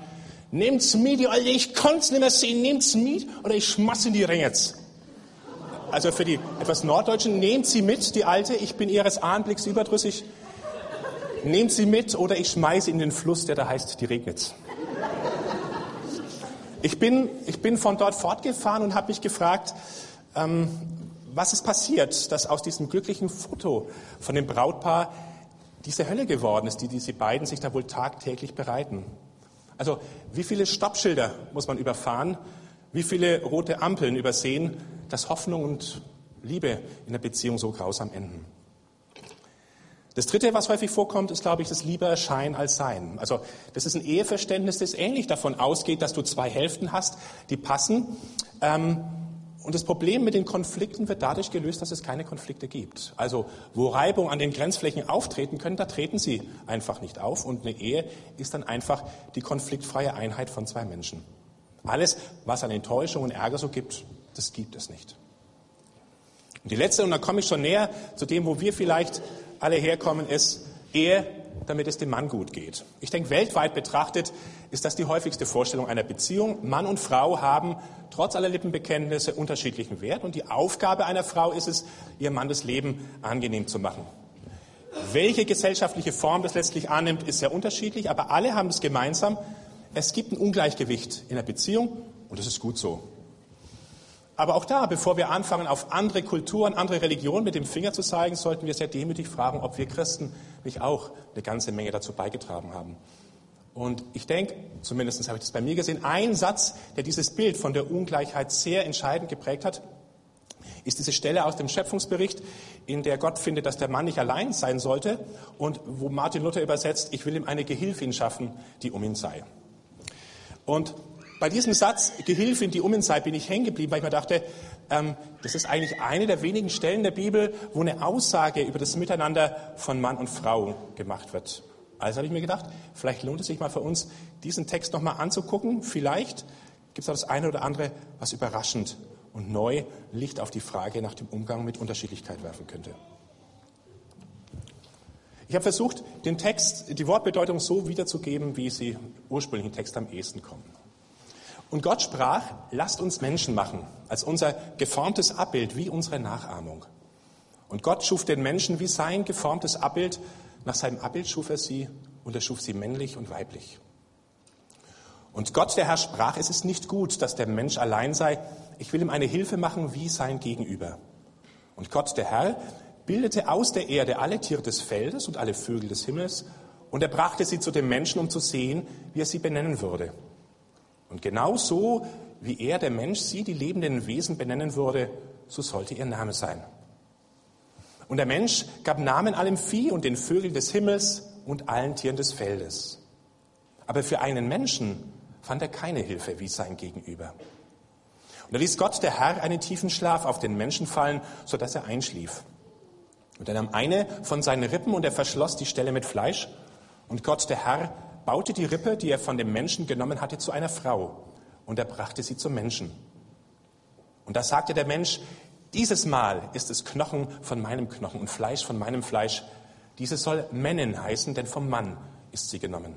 nehmt's 0.50 0.94
mit, 0.94 1.20
ihr 1.20 1.30
Alter, 1.30 1.46
ich 1.46 1.74
kann's 1.74 2.10
nicht 2.10 2.20
mehr 2.20 2.30
sehen, 2.30 2.60
nehmt's 2.60 2.94
mit 2.94 3.26
oder 3.44 3.54
ich 3.54 3.66
schmass 3.66 4.04
in 4.04 4.12
die 4.12 4.24
Ringetz. 4.24 4.74
Also 5.90 6.12
für 6.12 6.24
die 6.24 6.38
etwas 6.60 6.84
Norddeutschen, 6.84 7.38
nehmt 7.38 7.66
sie 7.66 7.80
mit, 7.80 8.14
die 8.14 8.24
Alte, 8.24 8.54
ich 8.54 8.74
bin 8.74 8.90
ihres 8.90 9.22
Anblicks 9.22 9.66
überdrüssig. 9.66 10.24
Nehmt 11.44 11.72
sie 11.72 11.86
mit 11.86 12.14
oder 12.14 12.36
ich 12.36 12.50
schmeiße 12.50 12.90
in 12.90 12.98
den 12.98 13.10
Fluss, 13.10 13.46
der 13.46 13.54
da 13.54 13.68
heißt 13.68 14.00
die 14.00 14.04
Regnitz. 14.04 14.54
Ich 16.82 16.98
bin, 16.98 17.30
ich 17.46 17.62
bin 17.62 17.78
von 17.78 17.96
dort 17.96 18.14
fortgefahren 18.14 18.82
und 18.82 18.94
habe 18.94 19.08
mich 19.08 19.20
gefragt, 19.20 19.74
ähm, 20.36 20.68
was 21.38 21.52
ist 21.52 21.62
passiert, 21.62 22.32
dass 22.32 22.46
aus 22.46 22.62
diesem 22.62 22.88
glücklichen 22.88 23.28
Foto 23.28 23.88
von 24.18 24.34
dem 24.34 24.46
Brautpaar 24.46 25.14
diese 25.84 26.10
Hölle 26.10 26.26
geworden 26.26 26.66
ist, 26.66 26.78
die 26.78 26.88
diese 26.88 27.12
beiden 27.12 27.46
sich 27.46 27.60
da 27.60 27.72
wohl 27.72 27.84
tagtäglich 27.84 28.54
bereiten. 28.54 29.06
Also 29.78 30.00
wie 30.32 30.42
viele 30.42 30.66
Stoppschilder 30.66 31.32
muss 31.52 31.68
man 31.68 31.78
überfahren, 31.78 32.36
wie 32.92 33.04
viele 33.04 33.42
rote 33.44 33.80
Ampeln 33.80 34.16
übersehen, 34.16 34.78
dass 35.08 35.28
Hoffnung 35.28 35.62
und 35.62 36.02
Liebe 36.42 36.80
in 37.06 37.12
der 37.12 37.20
Beziehung 37.20 37.56
so 37.56 37.70
grausam 37.70 38.10
enden. 38.12 38.44
Das 40.16 40.26
Dritte, 40.26 40.52
was 40.54 40.68
häufig 40.68 40.90
vorkommt, 40.90 41.30
ist, 41.30 41.42
glaube 41.42 41.62
ich, 41.62 41.68
das 41.68 41.84
lieber 41.84 42.16
Schein 42.16 42.56
als 42.56 42.74
Sein. 42.74 43.20
Also 43.20 43.38
das 43.74 43.86
ist 43.86 43.94
ein 43.94 44.04
Eheverständnis, 44.04 44.78
das 44.78 44.94
ähnlich 44.94 45.28
davon 45.28 45.54
ausgeht, 45.54 46.02
dass 46.02 46.12
du 46.12 46.22
zwei 46.22 46.50
Hälften 46.50 46.90
hast, 46.90 47.18
die 47.50 47.56
passen. 47.56 48.16
Ähm, 48.60 49.04
und 49.68 49.74
das 49.74 49.84
Problem 49.84 50.24
mit 50.24 50.32
den 50.32 50.46
Konflikten 50.46 51.10
wird 51.10 51.20
dadurch 51.20 51.50
gelöst, 51.50 51.82
dass 51.82 51.90
es 51.90 52.02
keine 52.02 52.24
Konflikte 52.24 52.68
gibt. 52.68 53.12
Also 53.18 53.44
wo 53.74 53.88
Reibung 53.88 54.30
an 54.30 54.38
den 54.38 54.50
Grenzflächen 54.50 55.10
auftreten 55.10 55.58
können, 55.58 55.76
da 55.76 55.84
treten 55.84 56.18
sie 56.18 56.40
einfach 56.66 57.02
nicht 57.02 57.18
auf. 57.18 57.44
Und 57.44 57.66
eine 57.66 57.78
Ehe 57.78 58.06
ist 58.38 58.54
dann 58.54 58.64
einfach 58.64 59.04
die 59.34 59.42
konfliktfreie 59.42 60.14
Einheit 60.14 60.48
von 60.48 60.66
zwei 60.66 60.86
Menschen. 60.86 61.22
Alles, 61.84 62.16
was 62.46 62.64
an 62.64 62.70
Enttäuschung 62.70 63.24
und 63.24 63.30
Ärger 63.30 63.58
so 63.58 63.68
gibt, 63.68 64.06
das 64.34 64.54
gibt 64.54 64.74
es 64.74 64.88
nicht. 64.88 65.16
Und 66.64 66.72
die 66.72 66.76
letzte, 66.76 67.04
und 67.04 67.10
da 67.10 67.18
komme 67.18 67.40
ich 67.40 67.46
schon 67.46 67.60
näher 67.60 67.90
zu 68.16 68.24
dem, 68.24 68.46
wo 68.46 68.60
wir 68.60 68.72
vielleicht 68.72 69.20
alle 69.60 69.76
herkommen, 69.76 70.26
ist, 70.26 70.66
Ehe 70.94 71.26
damit 71.66 71.86
es 71.88 71.98
dem 71.98 72.10
Mann 72.10 72.28
gut 72.28 72.52
geht. 72.52 72.84
Ich 73.00 73.10
denke, 73.10 73.30
weltweit 73.30 73.74
betrachtet 73.74 74.32
ist 74.70 74.84
das 74.84 74.96
die 74.96 75.04
häufigste 75.04 75.46
Vorstellung 75.46 75.88
einer 75.88 76.02
Beziehung. 76.02 76.68
Mann 76.68 76.86
und 76.86 76.98
Frau 76.98 77.40
haben 77.40 77.76
trotz 78.10 78.36
aller 78.36 78.48
Lippenbekenntnisse 78.48 79.34
unterschiedlichen 79.34 80.00
Wert 80.00 80.24
und 80.24 80.34
die 80.34 80.46
Aufgabe 80.46 81.06
einer 81.06 81.24
Frau 81.24 81.52
ist 81.52 81.68
es, 81.68 81.84
ihrem 82.18 82.34
Mann 82.34 82.48
das 82.48 82.64
Leben 82.64 83.08
angenehm 83.22 83.66
zu 83.66 83.78
machen. 83.78 84.04
Welche 85.12 85.44
gesellschaftliche 85.44 86.12
Form 86.12 86.42
das 86.42 86.54
letztlich 86.54 86.90
annimmt, 86.90 87.22
ist 87.22 87.38
sehr 87.38 87.52
unterschiedlich, 87.52 88.10
aber 88.10 88.30
alle 88.30 88.54
haben 88.54 88.68
es 88.68 88.80
gemeinsam, 88.80 89.38
es 89.94 90.12
gibt 90.12 90.32
ein 90.32 90.38
Ungleichgewicht 90.38 91.24
in 91.28 91.36
der 91.36 91.42
Beziehung 91.42 91.98
und 92.28 92.38
das 92.38 92.46
ist 92.46 92.60
gut 92.60 92.78
so. 92.78 93.02
Aber 94.38 94.54
auch 94.54 94.64
da, 94.64 94.86
bevor 94.86 95.16
wir 95.16 95.30
anfangen, 95.30 95.66
auf 95.66 95.90
andere 95.92 96.22
Kulturen, 96.22 96.74
andere 96.74 97.02
Religionen 97.02 97.42
mit 97.42 97.56
dem 97.56 97.64
Finger 97.64 97.92
zu 97.92 98.02
zeigen, 98.02 98.36
sollten 98.36 98.66
wir 98.66 98.74
sehr 98.74 98.86
demütig 98.86 99.26
fragen, 99.26 99.60
ob 99.60 99.78
wir 99.78 99.86
Christen 99.86 100.32
nicht 100.68 100.80
auch 100.82 101.10
eine 101.32 101.42
ganze 101.42 101.72
Menge 101.72 101.90
dazu 101.90 102.12
beigetragen 102.12 102.74
haben. 102.74 102.96
Und 103.74 104.04
ich 104.12 104.26
denke, 104.26 104.54
zumindest 104.82 105.26
habe 105.28 105.38
ich 105.38 105.44
das 105.44 105.52
bei 105.52 105.60
mir 105.60 105.74
gesehen, 105.74 106.04
ein 106.04 106.34
Satz, 106.34 106.74
der 106.96 107.04
dieses 107.04 107.30
Bild 107.30 107.56
von 107.56 107.72
der 107.72 107.90
Ungleichheit 107.90 108.52
sehr 108.52 108.84
entscheidend 108.84 109.30
geprägt 109.30 109.64
hat, 109.64 109.82
ist 110.84 110.98
diese 110.98 111.12
Stelle 111.12 111.44
aus 111.44 111.56
dem 111.56 111.68
Schöpfungsbericht, 111.68 112.42
in 112.86 113.02
der 113.02 113.18
Gott 113.18 113.38
findet, 113.38 113.66
dass 113.66 113.76
der 113.76 113.88
Mann 113.88 114.04
nicht 114.04 114.18
allein 114.18 114.52
sein 114.52 114.78
sollte 114.78 115.18
und 115.58 115.80
wo 115.86 116.08
Martin 116.08 116.42
Luther 116.42 116.62
übersetzt, 116.62 117.08
ich 117.12 117.24
will 117.24 117.36
ihm 117.36 117.44
eine 117.44 117.64
Gehilfin 117.64 118.12
schaffen, 118.12 118.52
die 118.82 118.90
um 118.90 119.02
ihn 119.04 119.14
sei. 119.14 119.44
Und 120.64 120.94
bei 121.40 121.48
diesem 121.48 121.72
Satz, 121.72 122.12
Gehilfin, 122.24 122.70
die 122.70 122.80
um 122.80 122.92
ihn 122.94 123.02
sei, 123.02 123.20
bin 123.20 123.34
ich 123.34 123.48
hängen 123.48 123.64
geblieben, 123.64 123.92
weil 123.92 123.98
ich 123.98 124.04
mir 124.04 124.10
dachte, 124.10 124.42
ähm, 124.90 125.16
das 125.42 125.54
ist 125.54 125.66
eigentlich 125.66 126.00
eine 126.00 126.26
der 126.26 126.42
wenigen 126.42 126.70
Stellen 126.70 127.02
der 127.02 127.10
Bibel, 127.10 127.54
wo 127.72 127.80
eine 127.80 128.04
Aussage 128.04 128.62
über 128.62 128.78
das 128.78 128.96
Miteinander 128.96 129.74
von 129.76 130.00
Mann 130.00 130.16
und 130.16 130.28
Frau 130.28 130.74
gemacht 130.96 131.32
wird. 131.32 131.62
Also 131.98 132.18
habe 132.18 132.26
ich 132.26 132.32
mir 132.32 132.40
gedacht, 132.40 132.66
vielleicht 132.94 133.22
lohnt 133.22 133.40
es 133.40 133.46
sich 133.46 133.60
mal 133.60 133.70
für 133.70 133.80
uns, 133.80 134.08
diesen 134.44 134.66
Text 134.66 134.92
nochmal 134.92 135.16
anzugucken. 135.18 135.82
Vielleicht 135.82 136.44
gibt 136.94 137.04
es 137.04 137.08
auch 137.08 137.14
das 137.14 137.24
eine 137.24 137.48
oder 137.48 137.62
andere, 137.62 137.90
was 138.18 138.32
überraschend 138.32 138.96
und 139.32 139.50
neu 139.50 139.84
Licht 140.12 140.40
auf 140.40 140.50
die 140.50 140.60
Frage 140.60 141.02
nach 141.02 141.14
dem 141.14 141.28
Umgang 141.28 141.64
mit 141.64 141.78
Unterschiedlichkeit 141.78 142.42
werfen 142.42 142.66
könnte. 142.66 142.94
Ich 145.48 145.54
habe 145.54 145.62
versucht, 145.62 146.04
den 146.24 146.36
Text, 146.36 146.98
die 146.98 147.06
Wortbedeutung 147.06 147.58
so 147.58 147.88
wiederzugeben, 147.88 148.56
wie 148.56 148.68
sie 148.68 148.90
im 148.90 149.14
ursprünglichen 149.30 149.72
Text 149.72 149.96
am 149.96 150.08
ehesten 150.10 150.42
kommen. 150.42 150.77
Und 151.70 151.82
Gott 151.82 152.02
sprach, 152.02 152.42
lasst 152.70 153.00
uns 153.00 153.20
Menschen 153.20 153.54
machen, 153.54 153.86
als 154.08 154.24
unser 154.24 154.54
geformtes 154.78 155.36
Abbild, 155.36 155.76
wie 155.76 155.90
unsere 155.90 156.18
Nachahmung. 156.18 156.84
Und 157.68 157.82
Gott 157.82 158.02
schuf 158.04 158.24
den 158.24 158.42
Menschen 158.42 158.80
wie 158.80 158.86
sein 158.86 159.24
geformtes 159.24 159.76
Abbild. 159.76 160.20
Nach 160.64 160.74
seinem 160.74 160.98
Abbild 161.00 161.28
schuf 161.28 161.50
er 161.50 161.58
sie 161.58 161.88
und 162.24 162.34
er 162.34 162.40
schuf 162.40 162.60
sie 162.60 162.72
männlich 162.72 163.16
und 163.16 163.28
weiblich. 163.28 163.78
Und 165.32 165.52
Gott, 165.52 165.76
der 165.76 165.86
Herr, 165.86 165.98
sprach, 165.98 166.38
es 166.38 166.48
ist 166.48 166.64
nicht 166.64 166.88
gut, 166.88 167.20
dass 167.20 167.36
der 167.36 167.46
Mensch 167.46 167.76
allein 167.76 168.14
sei. 168.14 168.38
Ich 168.78 168.92
will 168.92 169.02
ihm 169.02 169.10
eine 169.10 169.26
Hilfe 169.26 169.58
machen 169.58 169.92
wie 169.94 170.08
sein 170.08 170.40
Gegenüber. 170.40 170.98
Und 171.76 171.90
Gott, 171.90 172.16
der 172.16 172.24
Herr, 172.24 172.56
bildete 173.04 173.48
aus 173.48 173.72
der 173.72 173.88
Erde 173.88 174.18
alle 174.18 174.40
Tiere 174.40 174.62
des 174.62 174.80
Feldes 174.80 175.28
und 175.28 175.36
alle 175.36 175.54
Vögel 175.54 175.88
des 175.88 176.04
Himmels 176.06 176.46
und 176.90 177.02
er 177.02 177.08
brachte 177.08 177.44
sie 177.44 177.60
zu 177.60 177.70
dem 177.70 177.88
Menschen, 177.88 178.18
um 178.18 178.30
zu 178.30 178.40
sehen, 178.40 178.86
wie 179.12 179.20
er 179.20 179.26
sie 179.26 179.38
benennen 179.38 179.80
würde. 179.80 180.12
Und 181.08 181.22
genau 181.22 181.56
so, 181.56 182.06
wie 182.40 182.60
er, 182.60 182.78
der 182.78 182.90
Mensch, 182.90 183.20
sie, 183.20 183.44
die 183.44 183.52
lebenden 183.52 184.06
Wesen, 184.06 184.38
benennen 184.38 184.74
würde, 184.74 185.10
so 185.46 185.62
sollte 185.62 185.94
ihr 185.94 186.04
Name 186.04 186.32
sein. 186.32 186.62
Und 188.08 188.16
der 188.16 188.26
Mensch 188.26 188.64
gab 188.84 188.98
Namen 188.98 189.34
allem 189.34 189.56
Vieh 189.56 189.90
und 189.90 190.04
den 190.04 190.16
Vögeln 190.16 190.54
des 190.54 190.70
Himmels 190.70 191.34
und 191.46 191.68
allen 191.68 191.94
Tieren 191.94 192.16
des 192.16 192.32
Feldes. 192.32 193.02
Aber 193.86 194.02
für 194.02 194.20
einen 194.20 194.48
Menschen 194.48 195.12
fand 195.42 195.62
er 195.62 195.68
keine 195.68 196.00
Hilfe 196.00 196.38
wie 196.40 196.48
sein 196.48 196.76
Gegenüber. 196.76 197.34
Und 198.46 198.54
da 198.54 198.58
ließ 198.58 198.78
Gott, 198.78 199.02
der 199.02 199.18
Herr, 199.18 199.42
einen 199.42 199.60
tiefen 199.60 199.90
Schlaf 199.90 200.24
auf 200.24 200.38
den 200.38 200.56
Menschen 200.56 200.86
fallen, 200.86 201.20
sodass 201.44 201.74
er 201.74 201.84
einschlief. 201.84 202.44
Und 203.38 203.48
er 203.48 203.54
nahm 203.54 203.70
eine 203.72 204.06
von 204.22 204.42
seinen 204.42 204.64
Rippen 204.64 204.94
und 204.94 205.04
er 205.04 205.12
verschloss 205.12 205.56
die 205.56 205.66
Stelle 205.66 205.92
mit 205.92 206.04
Fleisch. 206.04 206.48
Und 207.08 207.24
Gott, 207.24 207.48
der 207.50 207.64
Herr, 207.64 207.92
baute 208.28 208.52
die 208.52 208.66
Rippe, 208.66 208.98
die 208.98 209.10
er 209.10 209.18
von 209.18 209.38
dem 209.38 209.54
Menschen 209.54 209.86
genommen 209.86 210.20
hatte, 210.20 210.36
zu 210.36 210.52
einer 210.52 210.68
Frau 210.68 211.24
und 211.64 211.78
er 211.78 211.86
brachte 211.86 212.22
sie 212.22 212.36
zum 212.36 212.52
Menschen. 212.52 212.90
Und 214.26 214.36
da 214.36 214.42
sagte 214.42 214.74
der 214.74 214.86
Mensch, 214.86 215.20
dieses 215.72 216.04
Mal 216.04 216.50
ist 216.52 216.70
es 216.70 216.84
Knochen 216.84 217.26
von 217.40 217.62
meinem 217.62 217.88
Knochen 217.88 218.20
und 218.20 218.28
Fleisch 218.28 218.66
von 218.66 218.78
meinem 218.78 219.02
Fleisch. 219.02 219.44
Diese 219.96 220.18
soll 220.18 220.44
Männin 220.52 221.02
heißen, 221.02 221.32
denn 221.32 221.46
vom 221.46 221.70
Mann 221.70 221.96
ist 222.30 222.50
sie 222.50 222.58
genommen. 222.58 222.96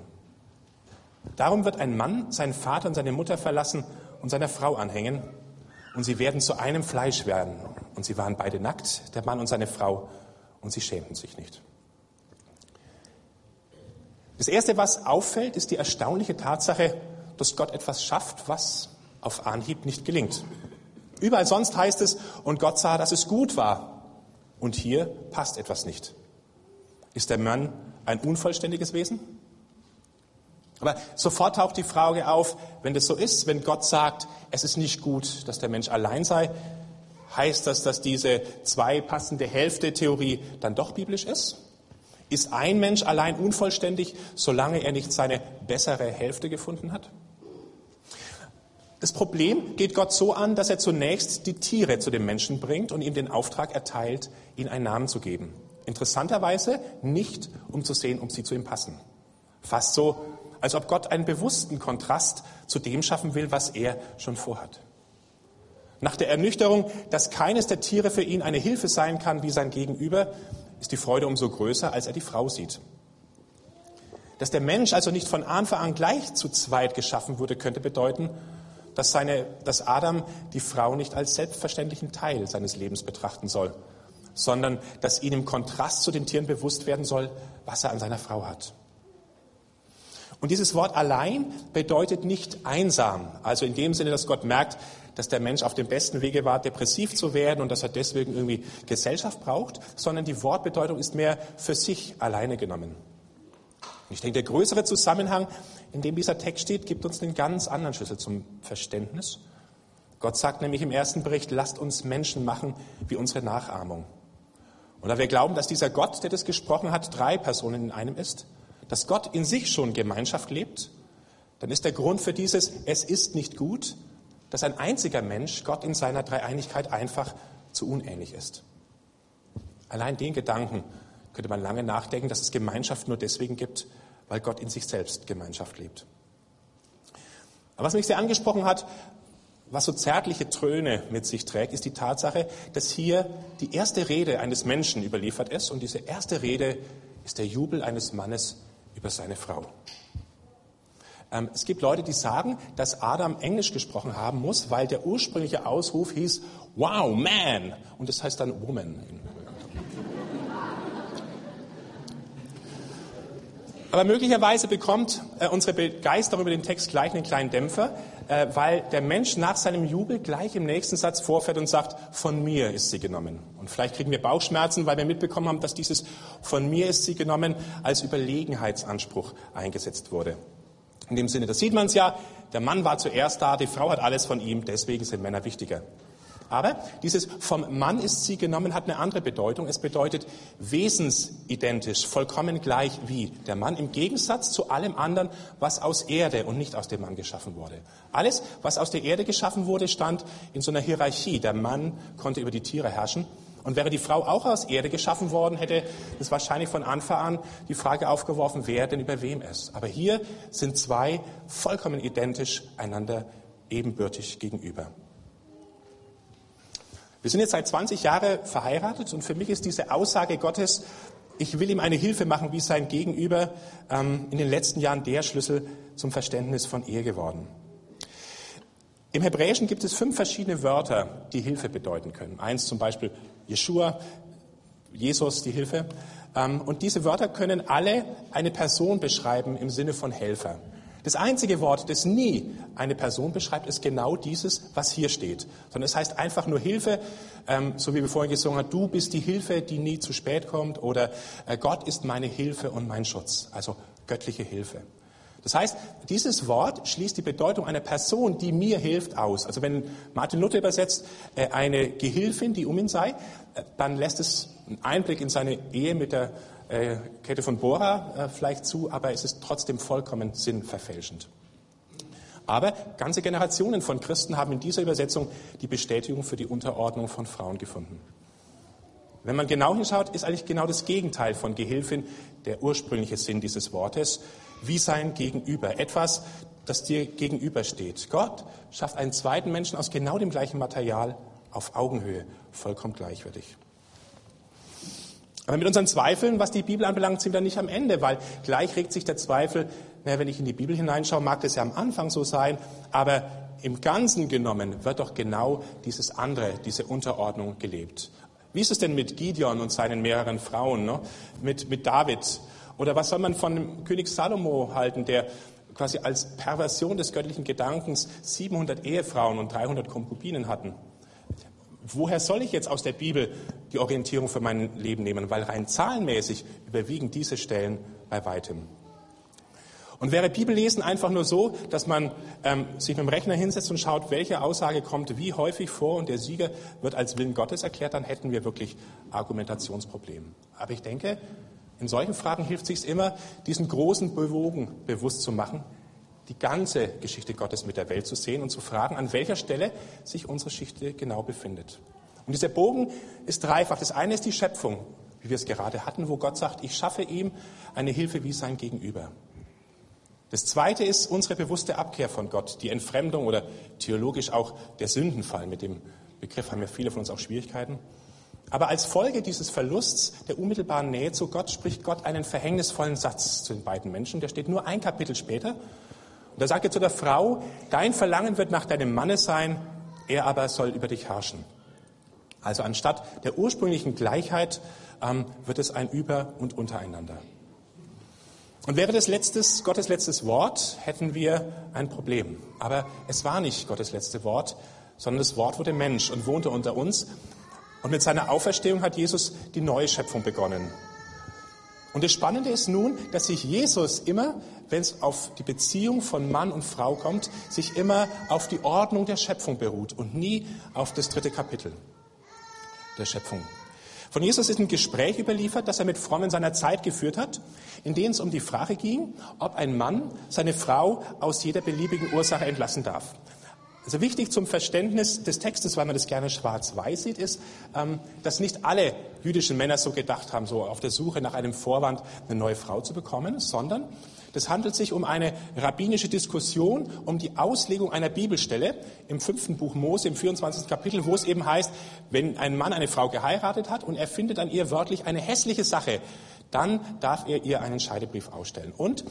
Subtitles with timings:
[1.38, 3.86] Darum wird ein Mann seinen Vater und seine Mutter verlassen
[4.22, 5.24] und seiner Frau anhängen,
[5.96, 7.56] und sie werden zu einem Fleisch werden.
[7.96, 10.10] Und sie waren beide nackt, der Mann und seine Frau,
[10.60, 11.62] und sie schämten sich nicht.
[14.42, 17.00] Das Erste, was auffällt, ist die erstaunliche Tatsache,
[17.38, 18.90] dass Gott etwas schafft, was
[19.22, 20.44] auf Anhieb nicht gelingt.
[21.20, 24.02] Überall sonst heißt es, und Gott sah, dass es gut war.
[24.60, 26.16] Und hier passt etwas nicht.
[27.14, 27.72] Ist der Mann
[28.06, 29.20] ein unvollständiges Wesen?
[30.80, 34.76] Aber sofort taucht die Frage auf, wenn das so ist, wenn Gott sagt, es ist
[34.76, 36.50] nicht gut, dass der Mensch allein sei,
[37.38, 41.60] heißt das, dass diese zwei passende Hälfte-Theorie dann doch biblisch ist?
[42.32, 47.12] Ist ein Mensch allein unvollständig, solange er nicht seine bessere Hälfte gefunden hat?
[49.02, 52.94] Das Problem geht Gott so an, dass er zunächst die Tiere zu dem Menschen bringt
[52.94, 55.54] und ihm den Auftrag erteilt, ihnen einen Namen zu geben.
[55.86, 58.98] Interessanterweise nicht, um zu sehen, ob sie zu ihm passen.
[59.62, 60.16] Fast so,
[60.62, 64.80] als ob Gott einen bewussten Kontrast zu dem schaffen will, was er schon vorhat.
[66.00, 69.70] Nach der Ernüchterung, dass keines der Tiere für ihn eine Hilfe sein kann wie sein
[69.70, 70.32] Gegenüber,
[70.82, 72.82] ist die Freude umso größer, als er die Frau sieht.
[74.40, 78.32] Dass der Mensch also nicht von Anfang an gleich zu zweit geschaffen wurde, könnte bedeuten,
[78.96, 83.74] dass, seine, dass Adam die Frau nicht als selbstverständlichen Teil seines Lebens betrachten soll,
[84.34, 87.30] sondern dass ihm im Kontrast zu den Tieren bewusst werden soll,
[87.66, 88.74] was er an seiner Frau hat.
[90.40, 94.78] Und dieses Wort allein bedeutet nicht einsam, also in dem Sinne, dass Gott merkt,
[95.22, 98.34] dass der Mensch auf dem besten Wege war, depressiv zu werden und dass er deswegen
[98.34, 102.96] irgendwie Gesellschaft braucht, sondern die Wortbedeutung ist mehr für sich alleine genommen.
[104.10, 105.46] Ich denke, der größere Zusammenhang,
[105.92, 109.38] in dem dieser Text steht, gibt uns einen ganz anderen Schlüssel zum Verständnis.
[110.20, 112.74] Gott sagt nämlich im ersten Bericht, lasst uns Menschen machen
[113.08, 114.06] wie unsere Nachahmung.
[115.02, 118.18] Und da wir glauben, dass dieser Gott, der das gesprochen hat, drei Personen in einem
[118.18, 118.48] ist,
[118.88, 120.90] dass Gott in sich schon Gemeinschaft lebt,
[121.60, 123.96] dann ist der Grund für dieses, es ist nicht gut,
[124.52, 127.34] dass ein einziger Mensch Gott in seiner Dreieinigkeit einfach
[127.72, 128.64] zu unähnlich ist.
[129.90, 130.84] Allein den Gedanken
[131.34, 133.88] könnte man lange nachdenken, dass es Gemeinschaft nur deswegen gibt,
[134.28, 136.06] weil Gott in sich selbst Gemeinschaft lebt.
[137.76, 138.86] Aber was mich sehr angesprochen hat,
[139.72, 143.30] was so zärtliche Tröne mit sich trägt, ist die Tatsache, dass hier
[143.62, 145.72] die erste Rede eines Menschen überliefert ist.
[145.72, 146.78] Und diese erste Rede
[147.24, 148.58] ist der Jubel eines Mannes
[148.96, 149.66] über seine Frau.
[151.32, 155.66] Ähm, es gibt Leute, die sagen, dass Adam Englisch gesprochen haben muss, weil der ursprüngliche
[155.66, 156.42] Ausruf hieß,
[156.76, 159.00] wow, man, und das heißt dann woman.
[163.92, 167.94] Aber möglicherweise bekommt äh, unsere Begeisterung über den Text gleich einen kleinen Dämpfer,
[168.30, 172.42] äh, weil der Mensch nach seinem Jubel gleich im nächsten Satz vorfährt und sagt, von
[172.42, 173.40] mir ist sie genommen.
[173.60, 176.06] Und vielleicht kriegen wir Bauchschmerzen, weil wir mitbekommen haben, dass dieses
[176.42, 180.38] von mir ist sie genommen als Überlegenheitsanspruch eingesetzt wurde.
[181.10, 182.16] In dem Sinne, das sieht man es ja,
[182.54, 185.82] der Mann war zuerst da, die Frau hat alles von ihm, deswegen sind Männer wichtiger.
[186.52, 189.70] Aber dieses vom Mann ist sie genommen hat eine andere Bedeutung.
[189.70, 190.28] Es bedeutet
[190.60, 196.58] wesensidentisch, vollkommen gleich wie der Mann im Gegensatz zu allem anderen, was aus Erde und
[196.58, 197.80] nicht aus dem Mann geschaffen wurde.
[198.12, 201.40] Alles, was aus der Erde geschaffen wurde, stand in so einer Hierarchie.
[201.40, 203.26] Der Mann konnte über die Tiere herrschen.
[203.64, 205.84] Und wäre die Frau auch aus Erde geschaffen worden, hätte
[206.20, 209.76] es wahrscheinlich von Anfang an die Frage aufgeworfen, wer denn über wem ist.
[209.76, 213.26] Aber hier sind zwei vollkommen identisch einander
[213.70, 214.92] ebenbürtig gegenüber.
[217.22, 220.84] Wir sind jetzt seit 20 Jahren verheiratet und für mich ist diese Aussage Gottes,
[221.38, 223.52] ich will ihm eine Hilfe machen wie sein Gegenüber,
[223.90, 227.48] ähm, in den letzten Jahren der Schlüssel zum Verständnis von Ehe geworden.
[229.12, 232.40] Im Hebräischen gibt es fünf verschiedene Wörter, die Hilfe bedeuten können.
[232.40, 233.12] Eins zum Beispiel
[233.52, 234.00] Jeshua,
[234.94, 235.86] Jesus, die Hilfe.
[236.36, 240.58] Ähm, und diese Wörter können alle eine Person beschreiben im Sinne von Helfer.
[241.04, 245.48] Das einzige Wort, das nie eine Person beschreibt, ist genau dieses, was hier steht.
[245.70, 247.00] Sondern es heißt einfach nur Hilfe,
[247.48, 250.48] ähm, so wie wir vorhin gesungen haben, du bist die Hilfe, die nie zu spät
[250.48, 251.12] kommt, oder
[251.48, 253.50] äh, Gott ist meine Hilfe und mein Schutz.
[253.52, 253.76] Also
[254.08, 254.82] göttliche Hilfe.
[255.44, 255.76] Das heißt,
[256.10, 259.46] dieses Wort schließt die Bedeutung einer Person, die mir hilft, aus.
[259.46, 263.10] Also wenn Martin Luther übersetzt, äh, eine Gehilfin, die um ihn sei,
[263.56, 266.32] äh, dann lässt es einen Einblick in seine Ehe mit der
[266.70, 271.28] äh, Kette von Bora vielleicht zu, aber es ist trotzdem vollkommen sinnverfälschend.
[272.46, 275.28] Aber ganze Generationen von Christen haben in dieser Übersetzung
[275.62, 278.00] die Bestätigung für die Unterordnung von Frauen gefunden.
[279.24, 282.06] Wenn man genau hinschaut, ist eigentlich genau das Gegenteil von Gehilfin
[282.46, 284.22] der ursprüngliche Sinn dieses Wortes,
[284.62, 286.24] wie sein Gegenüber, etwas,
[286.66, 288.10] das dir gegenübersteht.
[288.10, 291.18] Gott schafft einen zweiten Menschen aus genau dem gleichen Material
[291.52, 293.58] auf Augenhöhe, vollkommen gleichwertig.
[295.48, 298.76] Aber mit unseren Zweifeln, was die Bibel anbelangt, sind wir nicht am Ende, weil gleich
[298.76, 299.68] regt sich der Zweifel,
[300.06, 302.58] naja, wenn ich in die Bibel hineinschaue, mag das ja am Anfang so sein,
[302.92, 303.24] aber
[303.62, 308.12] im Ganzen genommen wird doch genau dieses andere, diese Unterordnung gelebt.
[308.54, 311.00] Wie ist es denn mit Gideon und seinen mehreren Frauen, ne?
[311.42, 312.42] mit, mit David?
[312.82, 315.28] Oder was soll man von König Salomo halten, der
[315.76, 320.74] quasi als Perversion des göttlichen Gedankens 700 Ehefrauen und 300 Konkubinen hatten?
[321.94, 323.34] woher soll ich jetzt aus der Bibel
[323.72, 325.30] die Orientierung für mein Leben nehmen?
[325.30, 328.68] Weil rein zahlenmäßig überwiegen diese Stellen bei weitem.
[330.00, 332.12] Und wäre Bibellesen einfach nur so, dass man
[332.44, 336.10] ähm, sich mit dem Rechner hinsetzt und schaut, welche Aussage kommt wie häufig vor und
[336.10, 336.50] der Sieger
[336.82, 338.78] wird als Willen Gottes erklärt, dann hätten wir wirklich
[339.12, 340.26] Argumentationsprobleme.
[340.58, 341.20] Aber ich denke,
[341.82, 343.16] in solchen Fragen hilft es sich immer,
[343.48, 345.64] diesen großen Bewogen bewusst zu machen,
[346.30, 349.72] die ganze Geschichte Gottes mit der Welt zu sehen und zu fragen, an welcher Stelle
[350.04, 351.80] sich unsere Geschichte genau befindet.
[352.26, 352.92] Und dieser Bogen
[353.26, 353.80] ist dreifach.
[353.80, 354.78] Das eine ist die Schöpfung,
[355.22, 357.32] wie wir es gerade hatten, wo Gott sagt, ich schaffe ihm
[357.74, 359.12] eine Hilfe wie sein Gegenüber.
[360.30, 363.48] Das zweite ist unsere bewusste Abkehr von Gott, die Entfremdung oder
[363.80, 365.48] theologisch auch der Sündenfall.
[365.48, 365.82] Mit dem
[366.22, 367.80] Begriff haben ja viele von uns auch Schwierigkeiten.
[368.52, 373.44] Aber als Folge dieses Verlusts der unmittelbaren Nähe zu Gott spricht Gott einen verhängnisvollen Satz
[373.44, 374.20] zu den beiden Menschen.
[374.20, 375.56] Der steht nur ein Kapitel später
[376.34, 379.60] und da sagt er zu der Frau, dein Verlangen wird nach deinem Manne sein,
[380.08, 381.44] er aber soll über dich herrschen.
[382.42, 384.62] Also anstatt der ursprünglichen Gleichheit
[385.02, 387.18] ähm, wird es ein Über und Untereinander.
[388.68, 392.38] Und wäre das letztes, Gottes letztes Wort, hätten wir ein Problem.
[392.60, 394.56] Aber es war nicht Gottes letzte Wort,
[394.98, 397.08] sondern das Wort wurde Mensch und wohnte unter uns.
[397.84, 400.70] Und mit seiner Auferstehung hat Jesus die neue Schöpfung begonnen.
[401.94, 404.36] Und das Spannende ist nun, dass sich Jesus immer,
[404.70, 409.06] wenn es auf die Beziehung von Mann und Frau kommt, sich immer auf die Ordnung
[409.06, 411.74] der Schöpfung beruht und nie auf das dritte Kapitel
[412.98, 413.42] der Schöpfung.
[414.10, 417.42] Von Jesus ist ein Gespräch überliefert, das er mit Frommen seiner Zeit geführt hat,
[417.84, 422.14] in dem es um die Frage ging, ob ein Mann seine Frau aus jeder beliebigen
[422.14, 423.16] Ursache entlassen darf.
[423.84, 427.42] Also wichtig zum Verständnis des Textes, weil man das gerne schwarz-weiß sieht, ist,
[427.76, 431.54] ähm, dass nicht alle jüdischen Männer so gedacht haben, so auf der Suche nach einem
[431.54, 433.86] Vorwand eine neue Frau zu bekommen, sondern
[434.34, 438.76] Das handelt sich um eine rabbinische Diskussion um die Auslegung einer Bibelstelle
[439.08, 440.68] im fünften Buch Mose, im 24.
[440.68, 441.72] Kapitel, wo es eben heißt,
[442.10, 445.64] wenn ein Mann eine Frau geheiratet hat und er findet an ihr wörtlich eine hässliche
[445.64, 446.00] Sache,
[446.50, 448.74] dann darf er ihr einen Scheidebrief ausstellen.
[448.76, 449.04] Und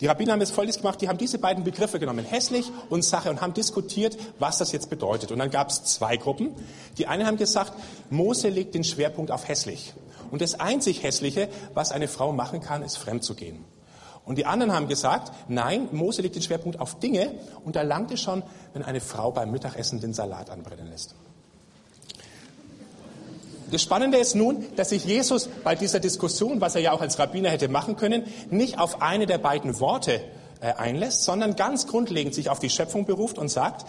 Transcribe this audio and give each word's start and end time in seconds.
die 0.00 0.06
Rabbiner 0.06 0.32
haben 0.32 0.40
es 0.42 0.50
folgendes 0.50 0.78
gemacht, 0.78 1.00
die 1.00 1.08
haben 1.08 1.16
diese 1.16 1.38
beiden 1.38 1.64
Begriffe 1.64 1.98
genommen, 1.98 2.24
hässlich 2.24 2.70
und 2.90 3.02
Sache, 3.02 3.30
und 3.30 3.40
haben 3.40 3.54
diskutiert, 3.54 4.18
was 4.38 4.58
das 4.58 4.72
jetzt 4.72 4.90
bedeutet. 4.90 5.32
Und 5.32 5.38
dann 5.38 5.50
gab 5.50 5.70
es 5.70 5.84
zwei 5.84 6.18
Gruppen. 6.18 6.54
Die 6.98 7.06
einen 7.06 7.26
haben 7.26 7.38
gesagt, 7.38 7.72
Mose 8.10 8.48
legt 8.50 8.74
den 8.74 8.84
Schwerpunkt 8.84 9.30
auf 9.30 9.48
hässlich. 9.48 9.94
Und 10.30 10.42
das 10.42 10.60
einzig 10.60 11.02
Hässliche, 11.02 11.48
was 11.72 11.92
eine 11.92 12.08
Frau 12.08 12.32
machen 12.32 12.60
kann, 12.60 12.82
ist 12.82 12.98
fremd 12.98 13.24
zu 13.24 13.34
gehen. 13.34 13.64
Und 14.26 14.36
die 14.38 14.44
anderen 14.44 14.72
haben 14.72 14.88
gesagt, 14.88 15.32
nein, 15.48 15.88
Mose 15.92 16.20
legt 16.20 16.34
den 16.34 16.42
Schwerpunkt 16.42 16.80
auf 16.80 16.98
Dinge 16.98 17.32
und 17.64 17.76
da 17.76 17.82
langt 17.82 18.10
es 18.10 18.20
schon, 18.20 18.42
wenn 18.74 18.82
eine 18.82 19.00
Frau 19.00 19.30
beim 19.30 19.52
Mittagessen 19.52 20.00
den 20.00 20.12
Salat 20.12 20.50
anbrennen 20.50 20.88
lässt. 20.88 21.14
Das 23.70 23.82
Spannende 23.82 24.18
ist 24.18 24.34
nun, 24.34 24.64
dass 24.76 24.90
sich 24.90 25.04
Jesus 25.04 25.48
bei 25.64 25.74
dieser 25.74 25.98
Diskussion, 25.98 26.60
was 26.60 26.76
er 26.76 26.82
ja 26.82 26.92
auch 26.92 27.00
als 27.00 27.18
Rabbiner 27.18 27.50
hätte 27.50 27.68
machen 27.68 27.96
können, 27.96 28.24
nicht 28.50 28.78
auf 28.78 29.02
eine 29.02 29.26
der 29.26 29.38
beiden 29.38 29.80
Worte 29.80 30.20
äh, 30.60 30.72
einlässt, 30.74 31.24
sondern 31.24 31.56
ganz 31.56 31.86
grundlegend 31.86 32.34
sich 32.34 32.48
auf 32.48 32.60
die 32.60 32.70
Schöpfung 32.70 33.06
beruft 33.06 33.38
und 33.38 33.48
sagt, 33.48 33.86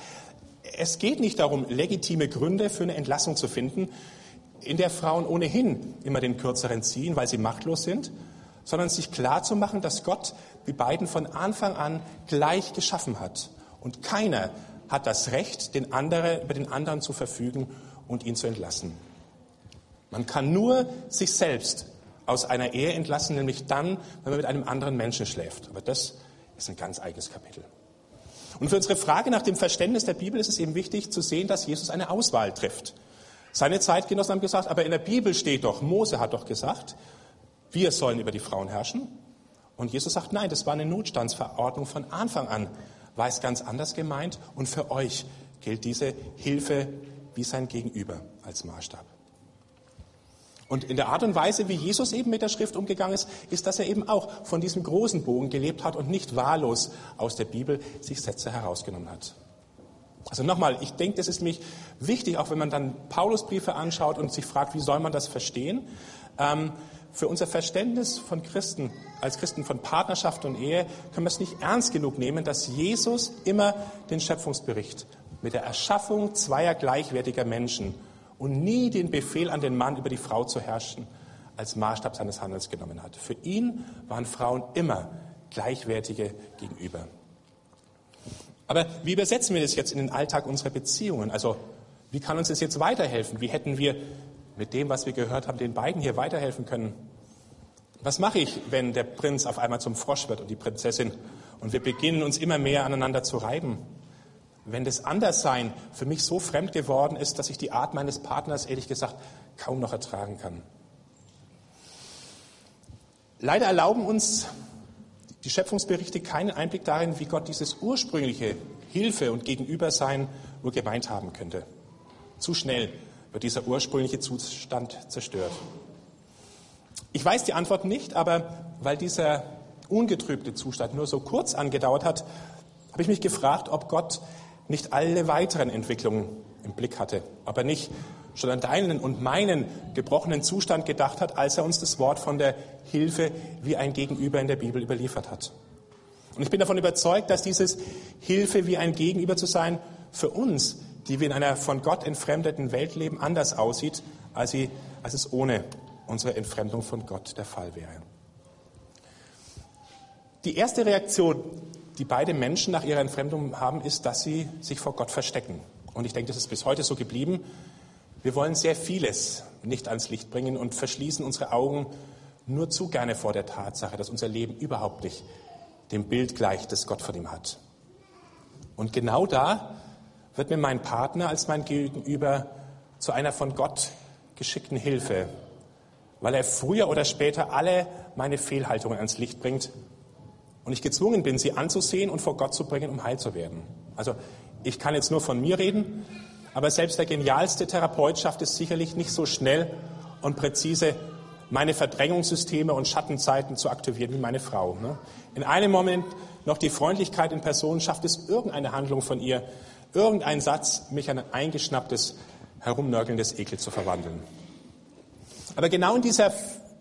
es 0.77 0.97
geht 0.99 1.19
nicht 1.19 1.39
darum, 1.39 1.65
legitime 1.69 2.27
Gründe 2.27 2.69
für 2.69 2.83
eine 2.83 2.95
Entlassung 2.95 3.35
zu 3.35 3.47
finden, 3.47 3.89
in 4.61 4.77
der 4.77 4.89
Frauen 4.89 5.25
ohnehin 5.25 5.93
immer 6.03 6.19
den 6.19 6.37
Kürzeren 6.37 6.81
ziehen, 6.81 7.15
weil 7.15 7.27
sie 7.27 7.37
machtlos 7.37 7.83
sind, 7.83 8.11
sondern 8.63 8.89
sich 8.89 9.11
klar 9.11 9.43
zu 9.43 9.55
machen, 9.55 9.81
dass 9.81 10.03
Gott 10.03 10.33
die 10.65 10.73
beiden 10.73 11.07
von 11.07 11.27
Anfang 11.27 11.75
an 11.75 12.01
gleich 12.27 12.73
geschaffen 12.73 13.19
hat. 13.19 13.49
Und 13.79 14.01
keiner 14.01 14.49
hat 14.89 15.07
das 15.07 15.31
Recht, 15.31 15.75
den 15.75 15.93
andere, 15.93 16.41
über 16.43 16.53
den 16.53 16.71
anderen 16.71 17.01
zu 17.01 17.13
verfügen 17.13 17.67
und 18.07 18.25
ihn 18.25 18.35
zu 18.35 18.47
entlassen. 18.47 19.06
Man 20.09 20.25
kann 20.25 20.53
nur 20.53 20.87
sich 21.09 21.33
selbst 21.33 21.87
aus 22.25 22.45
einer 22.45 22.73
Ehe 22.73 22.93
entlassen, 22.93 23.35
nämlich 23.35 23.65
dann, 23.65 23.97
wenn 24.23 24.31
man 24.31 24.37
mit 24.37 24.45
einem 24.45 24.63
anderen 24.63 24.97
Menschen 24.97 25.25
schläft. 25.25 25.69
Aber 25.69 25.81
das 25.81 26.15
ist 26.57 26.69
ein 26.69 26.75
ganz 26.75 26.99
eigenes 26.99 27.31
Kapitel. 27.31 27.63
Und 28.59 28.69
für 28.69 28.75
unsere 28.75 28.95
Frage 28.95 29.29
nach 29.29 29.41
dem 29.41 29.55
Verständnis 29.55 30.05
der 30.05 30.13
Bibel 30.13 30.39
ist 30.39 30.49
es 30.49 30.59
eben 30.59 30.75
wichtig 30.75 31.11
zu 31.11 31.21
sehen, 31.21 31.47
dass 31.47 31.67
Jesus 31.67 31.89
eine 31.89 32.09
Auswahl 32.09 32.53
trifft. 32.53 32.95
Seine 33.51 33.79
Zeitgenossen 33.79 34.33
haben 34.33 34.41
gesagt, 34.41 34.67
aber 34.67 34.83
in 34.85 34.91
der 34.91 34.99
Bibel 34.99 35.33
steht 35.33 35.63
doch, 35.63 35.81
Mose 35.81 36.19
hat 36.19 36.33
doch 36.33 36.45
gesagt, 36.45 36.95
wir 37.71 37.91
sollen 37.91 38.19
über 38.19 38.31
die 38.31 38.39
Frauen 38.39 38.67
herrschen. 38.67 39.07
Und 39.75 39.93
Jesus 39.93 40.13
sagt, 40.13 40.33
nein, 40.33 40.49
das 40.49 40.65
war 40.65 40.73
eine 40.73 40.85
Notstandsverordnung 40.85 41.85
von 41.85 42.05
Anfang 42.11 42.47
an, 42.47 42.67
war 43.15 43.27
es 43.27 43.41
ganz 43.41 43.61
anders 43.61 43.93
gemeint 43.93 44.39
und 44.55 44.67
für 44.67 44.91
euch 44.91 45.25
gilt 45.61 45.85
diese 45.85 46.13
Hilfe 46.35 46.87
wie 47.35 47.43
sein 47.43 47.67
Gegenüber 47.67 48.21
als 48.43 48.63
Maßstab. 48.63 49.05
Und 50.67 50.83
in 50.83 50.97
der 50.97 51.09
Art 51.09 51.23
und 51.23 51.33
Weise, 51.33 51.69
wie 51.69 51.75
Jesus 51.75 52.11
eben 52.11 52.29
mit 52.29 52.41
der 52.41 52.49
Schrift 52.49 52.75
umgegangen 52.75 53.13
ist, 53.13 53.29
ist, 53.49 53.67
dass 53.67 53.79
er 53.79 53.87
eben 53.87 54.07
auch 54.07 54.45
von 54.45 54.59
diesem 54.59 54.83
großen 54.83 55.23
Bogen 55.23 55.49
gelebt 55.49 55.83
hat 55.83 55.95
und 55.95 56.09
nicht 56.09 56.35
wahllos 56.35 56.91
aus 57.17 57.35
der 57.35 57.45
Bibel 57.45 57.79
sich 58.01 58.21
Sätze 58.21 58.51
herausgenommen 58.51 59.09
hat. 59.09 59.35
Also 60.29 60.43
nochmal, 60.43 60.77
ich 60.81 60.91
denke, 60.91 61.17
das 61.17 61.29
ist 61.29 61.41
nämlich 61.41 61.61
wichtig, 61.99 62.37
auch 62.37 62.49
wenn 62.49 62.57
man 62.57 62.69
dann 62.69 62.95
Paulusbriefe 63.07 63.75
anschaut 63.75 64.17
und 64.17 64.33
sich 64.33 64.45
fragt, 64.45 64.75
wie 64.75 64.81
soll 64.81 64.99
man 64.99 65.13
das 65.13 65.27
verstehen? 65.27 65.87
Ähm, 66.37 66.73
für 67.13 67.29
unser 67.29 67.47
Verständnis 67.47 68.17
von 68.19 68.43
Christen, 68.43 68.91
als 69.21 69.37
Christen 69.37 69.63
von 69.63 69.79
Partnerschaft 69.79 70.43
und 70.43 70.59
Ehe, 70.59 70.85
können 71.13 71.25
wir 71.25 71.29
es 71.29 71.39
nicht 71.39 71.61
ernst 71.61 71.93
genug 71.93 72.19
nehmen, 72.19 72.43
dass 72.43 72.67
Jesus 72.67 73.33
immer 73.45 73.73
den 74.09 74.19
Schöpfungsbericht 74.19 75.07
mit 75.41 75.53
der 75.53 75.63
Erschaffung 75.63 76.35
zweier 76.35 76.75
gleichwertiger 76.75 77.45
Menschen 77.45 77.95
und 78.39 78.63
nie 78.63 78.89
den 78.89 79.11
Befehl 79.11 79.49
an 79.49 79.61
den 79.61 79.75
Mann, 79.75 79.97
über 79.97 80.09
die 80.09 80.17
Frau 80.17 80.43
zu 80.43 80.59
herrschen, 80.59 81.07
als 81.55 81.75
Maßstab 81.75 82.15
seines 82.15 82.41
Handels 82.41 82.69
genommen 82.69 83.01
hat. 83.01 83.15
Für 83.15 83.33
ihn 83.33 83.85
waren 84.07 84.25
Frauen 84.25 84.63
immer 84.75 85.09
gleichwertige 85.49 86.33
gegenüber. 86.59 87.07
Aber 88.67 88.85
wie 89.03 89.13
übersetzen 89.13 89.55
wir 89.55 89.61
das 89.61 89.75
jetzt 89.75 89.91
in 89.91 89.97
den 89.97 90.11
Alltag 90.11 90.45
unserer 90.45 90.69
Beziehungen? 90.69 91.31
Also 91.31 91.55
wie 92.11 92.19
kann 92.19 92.37
uns 92.37 92.49
das 92.49 92.59
jetzt 92.59 92.79
weiterhelfen? 92.79 93.41
Wie 93.41 93.47
hätten 93.47 93.77
wir 93.77 93.95
mit 94.57 94.73
dem, 94.73 94.89
was 94.89 95.05
wir 95.05 95.13
gehört 95.13 95.47
haben, 95.47 95.57
den 95.57 95.73
beiden 95.73 96.01
hier 96.01 96.17
weiterhelfen 96.17 96.65
können? 96.65 96.93
Was 98.01 98.19
mache 98.19 98.39
ich, 98.39 98.59
wenn 98.69 98.93
der 98.93 99.03
Prinz 99.03 99.45
auf 99.45 99.57
einmal 99.57 99.81
zum 99.81 99.95
Frosch 99.95 100.29
wird 100.29 100.41
und 100.41 100.49
die 100.49 100.55
Prinzessin 100.55 101.11
und 101.59 101.73
wir 101.73 101.81
beginnen 101.81 102.23
uns 102.23 102.37
immer 102.37 102.57
mehr 102.57 102.85
aneinander 102.85 103.23
zu 103.23 103.37
reiben? 103.37 103.79
Wenn 104.67 104.83
das 104.83 105.05
Anderssein 105.05 105.73
für 105.93 106.05
mich 106.05 106.23
so 106.23 106.39
fremd 106.39 106.73
geworden 106.73 107.15
ist, 107.15 107.39
dass 107.39 107.49
ich 107.49 107.57
die 107.57 107.71
Art 107.71 107.93
meines 107.93 108.19
Partners 108.19 108.65
ehrlich 108.65 108.87
gesagt 108.87 109.15
kaum 109.57 109.79
noch 109.79 109.93
ertragen 109.93 110.37
kann. 110.39 110.61
Leider 113.39 113.65
erlauben 113.65 114.05
uns 114.05 114.47
die 115.43 115.49
Schöpfungsberichte 115.49 116.19
keinen 116.19 116.51
Einblick 116.51 116.83
darin, 116.83 117.19
wie 117.19 117.25
Gott 117.25 117.47
dieses 117.47 117.77
ursprüngliche 117.81 118.55
Hilfe 118.91 119.31
und 119.31 119.45
Gegenübersein 119.45 120.27
nur 120.63 120.71
gemeint 120.71 121.09
haben 121.09 121.33
könnte. 121.33 121.65
Zu 122.37 122.53
schnell 122.53 122.91
wird 123.31 123.43
dieser 123.43 123.65
ursprüngliche 123.67 124.19
Zustand 124.19 124.97
zerstört. 125.09 125.51
Ich 127.13 127.23
weiß 127.23 127.45
die 127.45 127.53
Antwort 127.53 127.85
nicht, 127.85 128.15
aber 128.15 128.65
weil 128.81 128.97
dieser 128.97 129.43
ungetrübte 129.87 130.53
Zustand 130.53 130.93
nur 130.93 131.07
so 131.07 131.19
kurz 131.19 131.55
angedauert 131.55 132.03
hat, 132.03 132.25
habe 132.91 133.01
ich 133.01 133.07
mich 133.07 133.21
gefragt, 133.21 133.69
ob 133.69 133.87
Gott 133.89 134.19
nicht 134.67 134.93
alle 134.93 135.27
weiteren 135.27 135.69
Entwicklungen 135.69 136.27
im 136.63 136.73
Blick 136.73 136.99
hatte, 136.99 137.23
aber 137.45 137.63
nicht 137.63 137.91
schon 138.35 138.49
an 138.49 138.59
deinen 138.59 138.99
und 138.99 139.21
meinen 139.21 139.65
gebrochenen 139.93 140.43
Zustand 140.43 140.85
gedacht 140.85 141.21
hat, 141.21 141.37
als 141.37 141.57
er 141.57 141.65
uns 141.65 141.79
das 141.79 141.97
Wort 141.97 142.19
von 142.19 142.37
der 142.37 142.55
Hilfe 142.91 143.31
wie 143.63 143.75
ein 143.77 143.93
Gegenüber 143.93 144.39
in 144.39 144.47
der 144.47 144.57
Bibel 144.57 144.81
überliefert 144.81 145.31
hat. 145.31 145.51
Und 146.35 146.43
ich 146.43 146.51
bin 146.51 146.59
davon 146.59 146.77
überzeugt, 146.77 147.31
dass 147.31 147.41
dieses 147.41 147.77
Hilfe 148.19 148.67
wie 148.67 148.77
ein 148.77 148.93
Gegenüber 148.93 149.35
zu 149.35 149.47
sein 149.47 149.79
für 150.11 150.29
uns, 150.29 150.77
die 151.07 151.19
wir 151.19 151.27
in 151.27 151.33
einer 151.33 151.55
von 151.55 151.81
Gott 151.81 152.05
entfremdeten 152.05 152.71
Welt 152.71 152.95
leben, 152.95 153.19
anders 153.19 153.57
aussieht, 153.57 154.03
als, 154.33 154.51
sie, 154.51 154.69
als 155.01 155.15
es 155.15 155.33
ohne 155.33 155.63
unsere 156.05 156.35
Entfremdung 156.35 156.83
von 156.83 157.05
Gott 157.07 157.37
der 157.37 157.45
Fall 157.45 157.75
wäre. 157.75 158.01
Die 160.45 160.55
erste 160.55 160.85
Reaktion 160.85 161.43
die 161.97 162.05
beide 162.05 162.33
Menschen 162.33 162.71
nach 162.71 162.83
ihrer 162.83 162.99
Entfremdung 162.99 163.59
haben, 163.59 163.81
ist, 163.81 164.05
dass 164.05 164.21
sie 164.21 164.47
sich 164.61 164.79
vor 164.79 164.95
Gott 164.95 165.11
verstecken. 165.11 165.59
Und 165.93 166.05
ich 166.05 166.13
denke, 166.13 166.27
das 166.27 166.37
ist 166.37 166.47
bis 166.47 166.65
heute 166.65 166.83
so 166.83 166.95
geblieben. 166.95 167.43
Wir 168.21 168.35
wollen 168.35 168.55
sehr 168.55 168.75
vieles 168.75 169.43
nicht 169.63 169.87
ans 169.87 170.09
Licht 170.09 170.29
bringen 170.29 170.57
und 170.57 170.75
verschließen 170.75 171.25
unsere 171.25 171.51
Augen 171.51 171.87
nur 172.45 172.69
zu 172.69 172.89
gerne 172.89 173.15
vor 173.15 173.33
der 173.33 173.45
Tatsache, 173.45 173.97
dass 173.97 174.09
unser 174.09 174.27
Leben 174.27 174.55
überhaupt 174.57 175.03
nicht 175.03 175.23
dem 175.91 176.05
Bild 176.05 176.35
gleicht, 176.35 176.71
das 176.71 176.87
Gott 176.87 177.01
von 177.01 177.15
ihm 177.15 177.31
hat. 177.31 177.59
Und 178.75 178.93
genau 178.93 179.25
da 179.25 179.75
wird 180.35 180.49
mir 180.49 180.57
mein 180.57 180.81
Partner 180.81 181.29
als 181.29 181.47
mein 181.47 181.65
Gegenüber 181.65 182.47
zu 182.99 183.11
einer 183.11 183.31
von 183.31 183.55
Gott 183.55 183.89
geschickten 184.35 184.77
Hilfe, 184.77 185.27
weil 186.21 186.35
er 186.35 186.43
früher 186.43 186.89
oder 186.89 187.05
später 187.05 187.51
alle 187.51 187.87
meine 188.15 188.37
Fehlhaltungen 188.37 188.97
ans 188.97 189.17
Licht 189.17 189.39
bringt 189.39 189.71
und 190.67 190.73
ich 190.73 190.81
gezwungen 190.81 191.23
bin, 191.23 191.37
sie 191.37 191.53
anzusehen 191.53 192.09
und 192.09 192.19
vor 192.19 192.35
Gott 192.35 192.53
zu 192.53 192.65
bringen, 192.65 192.89
um 192.89 193.01
heil 193.05 193.17
zu 193.17 193.33
werden. 193.33 193.63
Also 193.95 194.15
ich 194.65 194.79
kann 194.79 194.95
jetzt 194.95 195.11
nur 195.11 195.21
von 195.21 195.39
mir 195.39 195.57
reden, 195.57 196.05
aber 196.53 196.69
selbst 196.71 196.99
der 196.99 197.05
genialste 197.05 197.67
Therapeut 197.67 198.19
schafft 198.19 198.41
es 198.41 198.57
sicherlich 198.57 198.97
nicht 198.97 199.11
so 199.11 199.25
schnell 199.25 199.73
und 200.21 200.35
präzise, 200.35 200.93
meine 201.49 201.73
Verdrängungssysteme 201.73 202.73
und 202.73 202.85
Schattenzeiten 202.85 203.55
zu 203.55 203.69
aktivieren 203.69 204.11
wie 204.11 204.17
meine 204.17 204.41
Frau. 204.41 204.75
Ne? 204.75 204.97
In 205.35 205.43
einem 205.43 205.71
Moment 205.71 206.03
noch 206.43 206.57
die 206.57 206.69
Freundlichkeit 206.69 207.31
in 207.31 207.39
Person 207.39 207.79
schafft 207.79 208.03
es 208.03 208.27
irgendeine 208.27 208.73
Handlung 208.73 209.01
von 209.01 209.21
ihr, 209.21 209.43
irgendein 209.93 210.41
Satz, 210.41 210.91
mich 210.91 211.09
an 211.09 211.19
ein 211.19 211.31
eingeschnapptes, 211.31 212.17
herumnörgelndes 212.59 213.39
Ekel 213.39 213.57
zu 213.57 213.71
verwandeln. 213.71 214.21
Aber 215.55 215.69
genau 215.69 215.95
in 215.95 216.01
dieser 216.01 216.33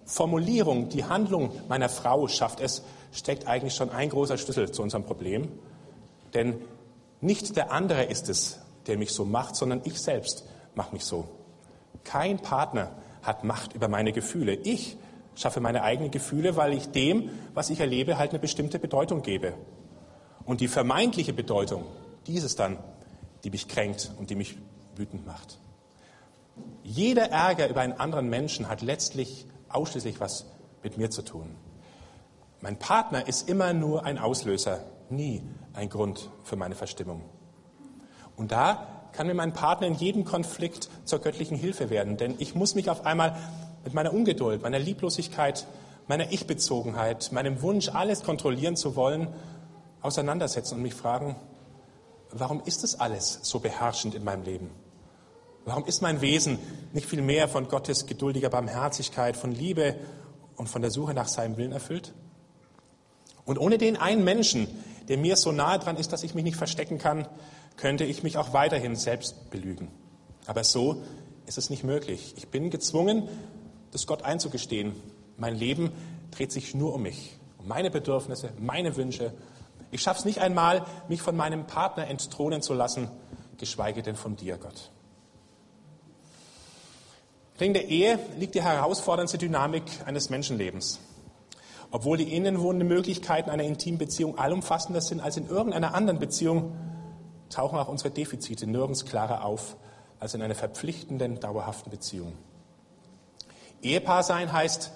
Formulierung, 0.07 0.89
die 0.89 1.05
Handlung 1.05 1.53
meiner 1.69 1.89
Frau 1.89 2.27
schafft 2.27 2.59
es, 2.59 2.83
steckt 3.13 3.47
eigentlich 3.47 3.75
schon 3.75 3.91
ein 3.91 4.11
großer 4.11 4.39
Schlüssel 4.39 4.71
zu 4.71 4.83
unserem 4.83 5.05
Problem. 5.05 5.49
Denn 6.35 6.61
nicht 7.21 7.57
der 7.57 7.73
andere 7.73 8.05
ist 8.05 8.29
es, 8.29 8.61
der 8.87 8.99
mich 8.99 9.13
so 9.13 9.25
macht, 9.25 9.57
sondern 9.57 9.81
ich 9.85 10.01
selbst 10.01 10.45
mache 10.75 10.93
mich 10.93 11.05
so. 11.05 11.29
Kein 12.05 12.39
Partner 12.39 12.93
hat 13.23 13.45
Macht 13.45 13.75
über 13.75 13.89
meine 13.89 14.13
Gefühle. 14.13 14.55
Ich 14.55 14.97
schaffe 15.35 15.61
meine 15.61 15.83
eigenen 15.83 16.11
Gefühle, 16.11 16.57
weil 16.57 16.73
ich 16.73 16.91
dem, 16.91 17.31
was 17.55 17.71
ich 17.71 17.81
erlebe, 17.81 18.19
halt 18.19 18.31
eine 18.31 18.39
bestimmte 18.39 18.79
Bedeutung 18.79 19.23
gebe. 19.23 19.55
Und 20.45 20.61
die 20.61 20.69
vermeintliche 20.69 21.33
Bedeutung, 21.33 21.85
die 22.27 22.35
ist 22.35 22.45
es 22.45 22.55
dann, 22.55 22.79
die 23.45 23.51
mich 23.51 23.69
kränkt 23.69 24.13
und 24.19 24.31
die 24.31 24.35
mich 24.37 24.57
wütend 24.95 25.27
macht. 25.27 25.59
Jeder 26.83 27.31
Ärger 27.31 27.69
über 27.69 27.81
einen 27.81 27.93
anderen 27.93 28.29
Menschen 28.29 28.69
hat 28.69 28.81
letztlich 28.81 29.47
ausschließlich 29.69 30.21
was 30.21 30.47
mit 30.83 30.97
mir 30.97 31.11
zu 31.11 31.23
tun. 31.23 31.55
Mein 32.61 32.79
Partner 32.79 33.29
ist 33.29 33.49
immer 33.49 33.73
nur 33.73 34.05
ein 34.05 34.19
Auslöser, 34.19 34.81
nie 35.11 35.43
ein 35.75 35.89
Grund 35.89 36.31
für 36.43 36.57
meine 36.57 36.75
Verstimmung. 36.75 37.23
Und 38.37 38.53
da 38.53 38.87
kann 39.13 39.27
mir 39.27 39.35
mein 39.35 39.53
Partner 39.53 39.87
in 39.87 39.95
jedem 39.95 40.25
Konflikt 40.25 40.89
zur 41.05 41.21
göttlichen 41.21 41.57
Hilfe 41.57 41.91
werden, 41.91 42.17
denn 42.17 42.35
ich 42.39 42.55
muss 42.55 42.75
mich 42.75 42.91
auf 42.91 43.07
einmal 43.07 43.37
mit 43.85 43.95
meiner 43.95 44.13
Ungeduld, 44.13 44.63
meiner 44.63 44.79
Lieblosigkeit, 44.79 45.67
meiner 46.07 46.33
Ich-Bezogenheit, 46.33 47.31
meinem 47.33 47.63
Wunsch, 47.63 47.89
alles 47.89 48.23
kontrollieren 48.23 48.77
zu 48.77 48.97
wollen, 48.97 49.29
auseinandersetzen 50.03 50.77
und 50.77 50.83
mich 50.83 50.95
fragen, 50.95 51.37
warum 52.31 52.63
ist 52.65 52.83
das 52.83 52.99
alles 53.01 53.41
so 53.43 53.59
beherrschend 53.59 54.15
in 54.15 54.25
meinem 54.25 54.43
Leben? 54.43 54.71
Warum 55.65 55.85
ist 55.85 56.01
mein 56.01 56.21
Wesen 56.21 56.59
nicht 56.93 57.07
viel 57.07 57.23
mehr 57.23 57.49
von 57.49 57.69
Gottes 57.69 58.07
geduldiger 58.07 58.51
Barmherzigkeit, 58.51 59.37
von 59.37 59.51
Liebe 59.51 59.97
und 60.57 60.69
von 60.69 60.81
der 60.81 60.91
Suche 60.91 61.13
nach 61.13 61.29
seinem 61.29 61.57
Willen 61.57 61.73
erfüllt? 61.73 62.15
Und 63.47 63.59
ohne 63.59 63.79
den 63.79 63.97
einen 63.97 64.25
Menschen, 64.25 64.67
der 65.09 65.17
mir 65.17 65.37
so 65.37 65.53
nahe 65.53 65.79
dran 65.79 65.97
ist, 65.97 66.13
dass 66.13 66.25
ich 66.25 66.35
mich 66.35 66.45
nicht 66.45 66.57
verstecken 66.57 66.99
kann, 66.99 67.27
könnte 67.77 68.05
ich 68.05 68.23
mich 68.23 68.37
auch 68.37 68.53
weiterhin 68.53 68.97
selbst 68.97 69.51
belügen. 69.51 69.89
Aber 70.47 70.65
so 70.65 71.03
ist 71.47 71.57
es 71.57 71.71
nicht 71.71 71.85
möglich. 71.85 72.35
Ich 72.37 72.49
bin 72.49 72.71
gezwungen, 72.71 73.29
das 73.93 74.07
Gott 74.07 74.23
einzugestehen. 74.23 74.95
Mein 75.37 75.55
Leben 75.55 75.93
dreht 76.33 76.53
sich 76.53 76.75
nur 76.75 76.93
um 76.95 77.03
mich, 77.03 77.39
um 77.59 77.69
meine 77.69 77.91
Bedürfnisse, 77.91 78.51
meine 78.59 78.97
Wünsche. 78.97 79.33
Ich 79.91 80.03
schaffe 80.03 80.21
es 80.21 80.25
nicht 80.25 80.41
einmal, 80.41 80.85
mich 81.09 81.23
von 81.23 81.37
meinem 81.37 81.67
Partner 81.67 82.09
entthronen 82.09 82.63
zu 82.63 82.75
lassen, 82.75 83.09
geschweige 83.59 84.03
denn 84.03 84.17
von 84.17 84.37
dir, 84.37 84.59
Gott. 84.59 84.91
In 87.59 87.73
der 87.73 87.89
Ehe 87.89 88.19
liegt 88.39 88.55
die 88.55 88.63
herausfordernde 88.63 89.39
Dynamik 89.39 89.85
eines 90.05 90.29
Menschenlebens. 90.29 91.01
Obwohl 91.91 92.17
die 92.19 92.35
innenwohnenden 92.35 92.89
Möglichkeiten 92.89 93.51
einer 93.51 93.63
intimen 93.63 93.99
Beziehung 93.99 94.39
allumfassender 94.39 95.01
sind 95.01 95.21
als 95.21 95.37
in 95.37 95.49
irgendeiner 95.49 95.95
anderen 95.95 96.19
Beziehung, 96.19 96.75
tauchen 97.49 97.79
auch 97.79 97.89
unsere 97.89 98.11
Defizite 98.11 98.67
nirgends 98.67 99.05
klarer 99.05 99.45
auf 99.45 99.77
als 100.19 100.35
in 100.35 100.43
einer 100.43 100.55
verpflichtenden, 100.55 101.41
dauerhaften 101.41 101.91
Beziehung. 101.91 102.33
Ehepaar 103.83 104.23
sein 104.23 104.53
heißt 104.53 104.91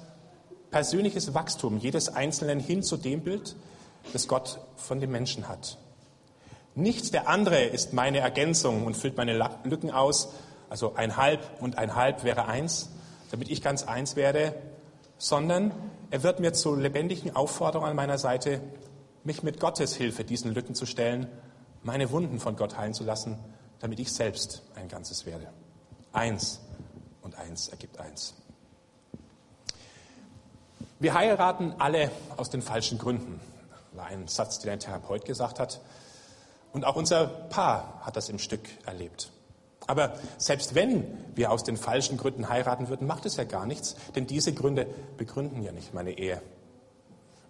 persönliches 0.71 1.35
Wachstum 1.35 1.79
jedes 1.79 2.09
Einzelnen 2.09 2.61
hin 2.61 2.83
zu 2.83 2.97
dem 2.97 3.21
Bild, 3.23 3.57
das 4.13 4.29
Gott 4.29 4.61
von 4.77 5.01
dem 5.01 5.11
Menschen 5.11 5.49
hat. 5.49 5.79
Nicht 6.75 7.13
der 7.13 7.29
andere 7.29 7.63
ist 7.65 7.93
meine 7.93 8.19
Ergänzung 8.21 8.87
und 8.87 8.97
füllt 8.97 9.17
meine 9.17 9.51
Lücken 9.65 9.91
aus, 9.91 10.31
also 10.69 10.95
ein 10.95 11.17
halb 11.17 11.41
und 11.61 11.79
ein 11.79 11.97
halb 11.97 12.25
wäre 12.25 12.47
eins, 12.47 12.91
damit 13.31 13.51
ich 13.51 13.61
ganz 13.61 13.83
eins 13.83 14.17
werde, 14.17 14.55
sondern 15.19 15.73
er 16.11 16.23
wird 16.23 16.41
mir 16.41 16.53
zur 16.53 16.77
lebendigen 16.77 17.35
Aufforderung 17.37 17.87
an 17.87 17.97
meiner 17.97 18.19
Seite, 18.19 18.61
mich 19.23 19.43
mit 19.43 19.61
Gottes 19.61 19.95
Hilfe 19.95 20.25
diesen 20.25 20.53
Lücken 20.53 20.75
zu 20.75 20.87
stellen, 20.87 21.29
meine 21.83 22.11
Wunden 22.11 22.41
von 22.41 22.57
Gott 22.57 22.77
heilen 22.77 22.95
zu 22.95 23.05
lassen, 23.05 23.39
damit 23.79 24.01
ich 24.01 24.13
selbst 24.13 24.63
ein 24.75 24.89
Ganzes 24.89 25.25
werde. 25.25 25.49
Eins 26.13 26.61
und 27.23 27.37
eins 27.37 27.69
ergibt 27.69 27.99
eins. 27.99 28.35
Wir 30.99 31.15
heiraten 31.15 31.75
alle 31.79 32.11
aus 32.37 32.51
den 32.51 32.61
falschen 32.61 32.99
Gründen, 32.99 33.41
war 33.93 34.07
ein 34.07 34.29
Satz, 34.29 34.59
den 34.59 34.71
ein 34.71 34.81
Therapeut 34.81 35.25
gesagt 35.25 35.59
hat. 35.59 35.81
Und 36.73 36.85
auch 36.85 36.97
unser 36.97 37.27
Paar 37.27 38.01
hat 38.05 38.17
das 38.17 38.29
im 38.29 38.39
Stück 38.39 38.69
erlebt. 38.85 39.31
Aber 39.91 40.15
selbst 40.39 40.77
wenn 40.77 41.03
wir 41.35 41.51
aus 41.51 41.65
den 41.65 41.77
falschen 41.77 42.17
Gründen 42.17 42.49
heiraten 42.49 42.89
würden, 42.89 43.09
macht 43.09 43.27
es 43.27 43.35
ja 43.35 43.43
gar 43.43 43.67
nichts, 43.67 43.97
denn 44.15 44.25
diese 44.25 44.55
Gründe 44.55 44.87
begründen 45.17 45.65
ja 45.65 45.73
nicht 45.73 45.93
meine 45.93 46.17
Ehe. 46.17 46.41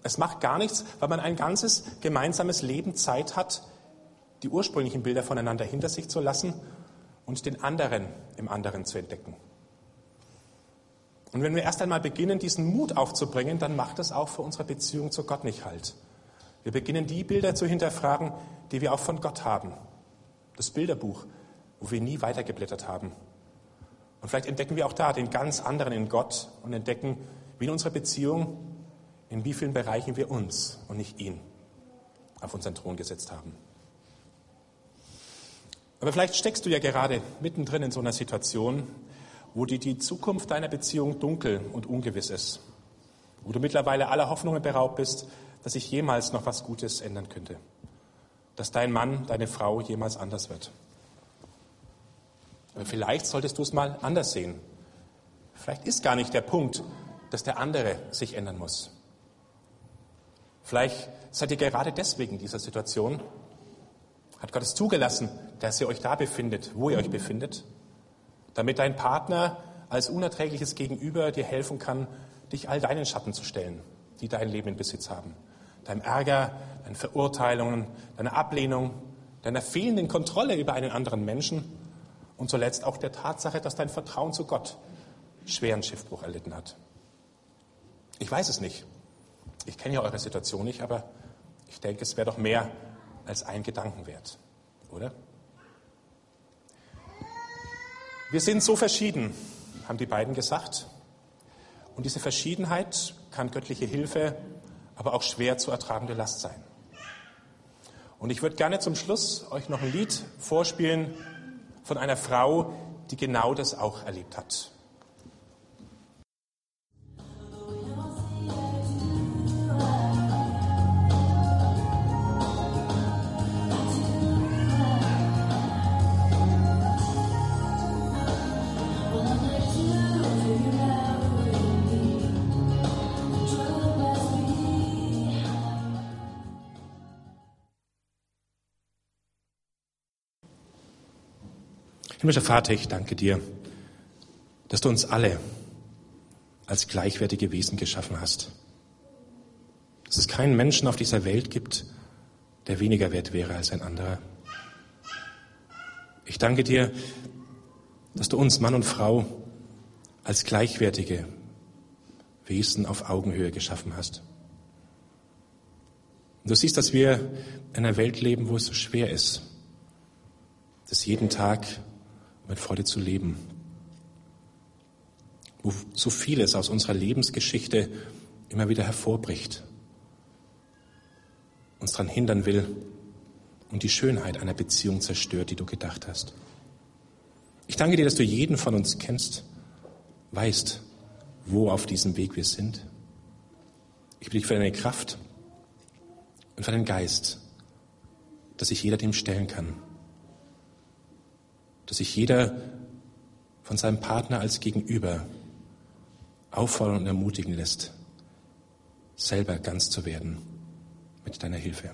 Es 0.03 0.16
macht 0.16 0.40
gar 0.40 0.57
nichts, 0.57 0.87
weil 1.00 1.11
man 1.11 1.20
ein 1.20 1.37
ganzes 1.37 1.85
gemeinsames 2.00 2.62
Leben 2.62 2.94
Zeit 2.94 3.37
hat, 3.37 3.62
die 4.42 4.48
ursprünglichen 4.48 5.03
Bilder 5.03 5.22
voneinander 5.22 5.66
hinter 5.66 5.90
sich 5.90 6.09
zu 6.09 6.18
lassen 6.18 6.55
und 7.26 7.44
den 7.44 7.62
anderen 7.62 8.09
im 8.38 8.48
anderen 8.48 8.87
zu 8.87 8.96
entdecken. 8.96 9.37
Und 11.33 11.42
wenn 11.42 11.55
wir 11.55 11.62
erst 11.62 11.83
einmal 11.83 12.00
beginnen, 12.00 12.38
diesen 12.38 12.64
Mut 12.74 12.96
aufzubringen, 12.96 13.59
dann 13.59 13.76
macht 13.76 13.98
es 13.98 14.12
auch 14.12 14.31
für 14.31 14.40
unsere 14.40 14.64
Beziehung 14.64 15.11
zu 15.11 15.24
Gott 15.24 15.44
nicht 15.44 15.66
halt. 15.66 15.94
Wir 16.62 16.72
beginnen 16.72 17.07
die 17.07 17.22
Bilder 17.22 17.55
zu 17.55 17.66
hinterfragen, 17.66 18.33
die 18.72 18.81
wir 18.81 18.94
auch 18.94 18.98
von 18.98 19.20
Gott 19.20 19.44
haben. 19.44 19.74
Das 20.57 20.70
Bilderbuch, 20.70 21.26
wo 21.81 21.90
wir 21.90 22.01
nie 22.01 22.21
weitergeblättert 22.21 22.87
haben. 22.87 23.12
Und 24.21 24.29
vielleicht 24.29 24.47
entdecken 24.47 24.77
wir 24.77 24.87
auch 24.87 24.93
da 24.93 25.12
den 25.12 25.31
ganz 25.31 25.61
anderen 25.61 25.93
in 25.93 26.09
Gott 26.09 26.49
und 26.62 26.73
entdecken, 26.73 27.16
wie 27.59 27.64
in 27.64 27.71
unserer 27.71 27.90
Beziehung, 27.90 28.59
in 29.31 29.45
wie 29.45 29.55
vielen 29.55 29.73
Bereichen 29.73 30.16
wir 30.16 30.31
uns 30.31 30.79
und 30.88 30.99
nicht 30.99 31.21
ihn 31.21 31.40
auf 32.40 32.55
unseren 32.55 32.75
Thron 32.75 32.97
gesetzt 32.97 33.33
haben. 33.33 33.55
Aber 36.01 36.12
vielleicht 36.12 36.35
steckst 36.35 36.64
du 36.64 36.71
ja 36.71 36.79
gerade 36.79 37.21
mittendrin 37.40 37.83
in 37.83 37.90
so 37.90 38.01
einer 38.01 38.12
Situation, 38.12 38.87
wo 39.55 39.66
dir 39.66 39.79
die 39.79 39.99
Zukunft 39.99 40.51
deiner 40.51 40.69
Beziehung 40.69 41.19
dunkel 41.19 41.61
und 41.73 41.87
ungewiss 41.87 42.31
ist, 42.31 42.61
wo 43.43 43.53
du 43.53 43.61
mittlerweile 43.61 44.09
aller 44.09 44.31
Hoffnungen 44.31 44.62
beraubt 44.62 44.97
bist, 44.97 45.27
dass 45.62 45.75
sich 45.75 45.90
jemals 45.90 46.33
noch 46.33 46.47
was 46.47 46.64
Gutes 46.64 47.01
ändern 47.01 47.29
könnte, 47.29 47.57
dass 48.57 48.71
dein 48.71 48.93
Mann, 48.93 49.27
deine 49.27 49.47
Frau 49.47 49.81
jemals 49.81 50.16
anders 50.16 50.49
wird. 50.49 50.73
Aber 52.81 52.88
vielleicht 52.88 53.27
solltest 53.27 53.59
du 53.59 53.62
es 53.62 53.75
mal 53.75 53.99
anders 54.01 54.33
sehen. 54.33 54.59
Vielleicht 55.53 55.87
ist 55.87 56.03
gar 56.03 56.16
nicht 56.16 56.33
der 56.33 56.40
Punkt, 56.40 56.83
dass 57.29 57.43
der 57.43 57.59
andere 57.59 57.97
sich 58.11 58.38
ändern 58.38 58.57
muss. 58.57 58.90
Vielleicht 60.62 61.11
seid 61.31 61.51
ihr 61.51 61.59
gerade 61.59 61.93
deswegen 61.93 62.33
in 62.33 62.38
dieser 62.38 62.59
Situation. 62.59 63.21
Hat 64.38 64.53
Gott 64.53 64.62
es 64.62 64.75
zugelassen, 64.75 65.29
dass 65.59 65.79
ihr 65.79 65.88
euch 65.88 66.01
da 66.01 66.14
befindet, 66.14 66.71
wo 66.75 66.88
ihr 66.88 66.97
euch 66.97 67.11
befindet, 67.11 67.66
damit 68.55 68.79
dein 68.79 68.97
Partner 68.97 69.59
als 69.90 70.09
unerträgliches 70.09 70.75
Gegenüber 70.75 71.33
dir 71.33 71.45
helfen 71.45 71.79
kann, 71.79 72.07
dich 72.51 72.71
all 72.71 72.81
deinen 72.81 73.05
Schatten 73.05 73.35
zu 73.35 73.45
stellen, 73.45 73.83
die 74.23 74.29
dein 74.29 74.49
Leben 74.49 74.69
in 74.69 74.77
Besitz 74.77 75.11
haben. 75.11 75.35
Deinem 75.85 76.01
Ärger, 76.01 76.53
deinen 76.85 76.97
Verurteilungen, 76.97 77.88
deiner 78.16 78.35
Ablehnung, 78.35 78.95
deiner 79.43 79.61
fehlenden 79.61 80.09
Kontrolle 80.09 80.57
über 80.57 80.73
einen 80.73 80.90
anderen 80.90 81.27
Menschen 81.27 81.80
und 82.40 82.48
zuletzt 82.48 82.85
auch 82.85 82.96
der 82.96 83.12
Tatsache, 83.12 83.61
dass 83.61 83.74
dein 83.74 83.90
Vertrauen 83.90 84.33
zu 84.33 84.46
Gott 84.46 84.79
schweren 85.44 85.83
Schiffbruch 85.83 86.22
erlitten 86.22 86.55
hat. 86.55 86.74
Ich 88.18 88.33
weiß 88.33 88.48
es 88.48 88.62
nicht. 88.62 88.87
Ich 89.66 89.76
kenne 89.76 89.96
ja 89.96 90.00
eure 90.00 90.18
Situation 90.18 90.64
nicht, 90.64 90.81
aber 90.81 91.05
ich 91.68 91.81
denke, 91.81 92.00
es 92.00 92.16
wäre 92.16 92.24
doch 92.24 92.38
mehr 92.38 92.70
als 93.26 93.42
ein 93.42 93.62
Gedanken 93.62 94.07
wert, 94.07 94.38
oder? 94.90 95.12
Wir 98.31 98.40
sind 98.40 98.62
so 98.62 98.74
verschieden, 98.74 99.35
haben 99.87 99.98
die 99.98 100.07
beiden 100.07 100.33
gesagt. 100.33 100.87
Und 101.94 102.07
diese 102.07 102.20
Verschiedenheit 102.20 103.14
kann 103.33 103.50
göttliche 103.50 103.85
Hilfe, 103.85 104.35
aber 104.96 105.12
auch 105.12 105.22
schwer 105.22 105.59
zu 105.59 105.70
ertragende 105.70 106.14
Last 106.14 106.40
sein. 106.40 106.64
Und 108.18 108.31
ich 108.31 108.40
würde 108.40 108.57
gerne 108.57 108.79
zum 108.79 108.96
Schluss 108.96 109.46
euch 109.50 109.68
noch 109.68 109.83
ein 109.83 109.92
Lied 109.92 110.24
vorspielen, 110.38 111.14
von 111.90 111.98
einer 111.98 112.16
Frau, 112.16 112.72
die 113.11 113.16
genau 113.16 113.53
das 113.53 113.76
auch 113.76 114.05
erlebt 114.05 114.37
hat. 114.37 114.70
Himmlischer 142.20 142.42
Vater, 142.42 142.74
ich 142.74 142.87
danke 142.87 143.16
dir, 143.16 143.40
dass 144.68 144.83
du 144.83 144.90
uns 144.90 145.06
alle 145.06 145.40
als 146.66 146.87
gleichwertige 146.87 147.50
Wesen 147.50 147.78
geschaffen 147.78 148.20
hast. 148.20 148.52
Dass 150.04 150.18
es 150.18 150.28
keinen 150.28 150.54
Menschen 150.54 150.87
auf 150.87 150.96
dieser 150.96 151.24
Welt 151.24 151.50
gibt, 151.50 151.87
der 152.66 152.78
weniger 152.78 153.11
wert 153.11 153.33
wäre 153.33 153.54
als 153.54 153.72
ein 153.72 153.80
anderer. 153.80 154.18
Ich 156.27 156.37
danke 156.37 156.62
dir, 156.62 156.92
dass 158.14 158.29
du 158.29 158.37
uns, 158.37 158.60
Mann 158.60 158.75
und 158.75 158.85
Frau, 158.85 159.25
als 160.23 160.44
gleichwertige 160.44 161.25
Wesen 162.44 162.85
auf 162.85 163.08
Augenhöhe 163.08 163.50
geschaffen 163.50 163.96
hast. 163.96 164.23
Und 166.42 166.50
du 166.50 166.54
siehst, 166.54 166.77
dass 166.77 166.92
wir 166.92 167.31
in 167.73 167.87
einer 167.87 167.96
Welt 167.96 168.21
leben, 168.21 168.50
wo 168.50 168.56
es 168.56 168.66
so 168.66 168.75
schwer 168.75 169.08
ist, 169.08 169.40
dass 170.87 171.06
jeden 171.06 171.31
Tag 171.31 171.66
mit 172.51 172.59
Freude 172.59 172.85
zu 172.85 172.98
leben. 172.98 173.37
Wo 175.63 175.73
so 175.94 176.11
vieles 176.11 176.55
aus 176.57 176.69
unserer 176.69 176.94
Lebensgeschichte 176.94 177.88
immer 178.48 178.69
wieder 178.69 178.83
hervorbricht. 178.83 179.63
uns 181.79 181.92
daran 181.92 182.09
hindern 182.09 182.44
will 182.44 182.67
und 183.71 183.85
die 183.85 183.88
Schönheit 183.88 184.38
einer 184.38 184.53
Beziehung 184.53 185.01
zerstört, 185.01 185.51
die 185.51 185.57
du 185.57 185.65
gedacht 185.65 186.09
hast. 186.09 186.35
Ich 187.69 187.77
danke 187.77 187.96
dir, 187.96 188.05
dass 188.05 188.17
du 188.17 188.25
jeden 188.25 188.59
von 188.59 188.75
uns 188.75 188.98
kennst, 188.98 189.44
weißt, 190.33 190.83
wo 191.46 191.71
auf 191.71 191.87
diesem 191.87 192.17
Weg 192.17 192.37
wir 192.37 192.44
sind. 192.44 192.85
Ich 194.19 194.27
bitte 194.27 194.38
dich 194.38 194.46
für 194.46 194.55
deine 194.55 194.73
Kraft 194.73 195.19
und 196.57 196.65
für 196.65 196.73
deinen 196.73 196.85
Geist, 196.85 197.38
dass 198.57 198.69
sich 198.69 198.83
jeder 198.83 198.96
dem 198.96 199.13
stellen 199.13 199.46
kann. 199.46 199.75
Dass 201.91 201.97
sich 201.97 202.15
jeder 202.15 202.55
von 203.65 203.77
seinem 203.77 203.99
Partner 203.99 204.38
als 204.38 204.61
Gegenüber 204.61 205.27
auffordern 206.53 206.99
und 206.99 207.07
ermutigen 207.09 207.53
lässt, 207.53 207.93
selber 209.17 209.59
ganz 209.59 209.91
zu 209.91 210.05
werden 210.05 210.38
mit 211.25 211.43
deiner 211.43 211.57
Hilfe. 211.57 211.91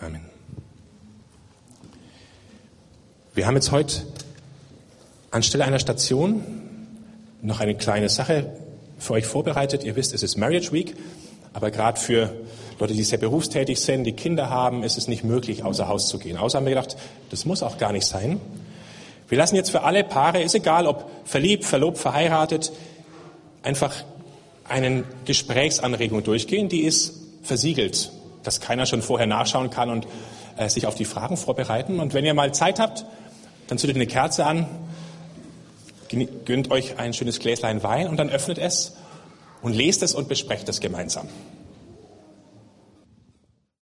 Amen. 0.00 0.22
Wir 3.32 3.46
haben 3.46 3.54
jetzt 3.54 3.70
heute 3.70 4.04
anstelle 5.30 5.66
einer 5.66 5.78
Station 5.78 6.42
noch 7.42 7.60
eine 7.60 7.76
kleine 7.76 8.08
Sache 8.08 8.58
für 8.98 9.12
euch 9.12 9.26
vorbereitet. 9.26 9.84
Ihr 9.84 9.94
wisst, 9.94 10.12
es 10.14 10.24
ist 10.24 10.36
Marriage 10.36 10.72
Week, 10.72 10.96
aber 11.52 11.70
gerade 11.70 12.00
für 12.00 12.34
Leute, 12.78 12.94
die 12.94 13.04
sehr 13.04 13.18
berufstätig 13.18 13.80
sind, 13.80 14.04
die 14.04 14.12
Kinder 14.12 14.50
haben, 14.50 14.82
ist 14.82 14.98
es 14.98 15.08
nicht 15.08 15.24
möglich, 15.24 15.64
außer 15.64 15.88
Haus 15.88 16.08
zu 16.08 16.18
gehen. 16.18 16.36
Außer 16.36 16.58
haben 16.58 16.66
wir 16.66 16.74
gedacht, 16.74 16.96
das 17.30 17.46
muss 17.46 17.62
auch 17.62 17.78
gar 17.78 17.92
nicht 17.92 18.06
sein. 18.06 18.40
Wir 19.28 19.38
lassen 19.38 19.56
jetzt 19.56 19.70
für 19.70 19.82
alle 19.82 20.04
Paare, 20.04 20.42
ist 20.42 20.54
egal, 20.54 20.86
ob 20.86 21.10
verliebt, 21.24 21.64
verlobt, 21.64 21.98
verheiratet, 21.98 22.72
einfach 23.62 23.94
eine 24.64 25.04
Gesprächsanregung 25.24 26.22
durchgehen, 26.22 26.68
die 26.68 26.82
ist 26.82 27.14
versiegelt, 27.42 28.12
dass 28.42 28.60
keiner 28.60 28.86
schon 28.86 29.02
vorher 29.02 29.26
nachschauen 29.26 29.70
kann 29.70 29.90
und 29.90 30.06
äh, 30.56 30.68
sich 30.68 30.86
auf 30.86 30.94
die 30.94 31.04
Fragen 31.04 31.36
vorbereiten. 31.36 31.98
Und 31.98 32.14
wenn 32.14 32.24
ihr 32.24 32.34
mal 32.34 32.52
Zeit 32.52 32.78
habt, 32.78 33.04
dann 33.68 33.78
zündet 33.78 33.96
eine 33.96 34.06
Kerze 34.06 34.44
an, 34.44 34.66
gönnt 36.44 36.70
euch 36.70 36.98
ein 36.98 37.12
schönes 37.12 37.40
Gläslein 37.40 37.82
Wein 37.82 38.08
und 38.08 38.16
dann 38.18 38.30
öffnet 38.30 38.58
es 38.58 38.96
und 39.62 39.74
lest 39.74 40.02
es 40.02 40.14
und 40.14 40.28
besprecht 40.28 40.68
es 40.68 40.80
gemeinsam. 40.80 41.28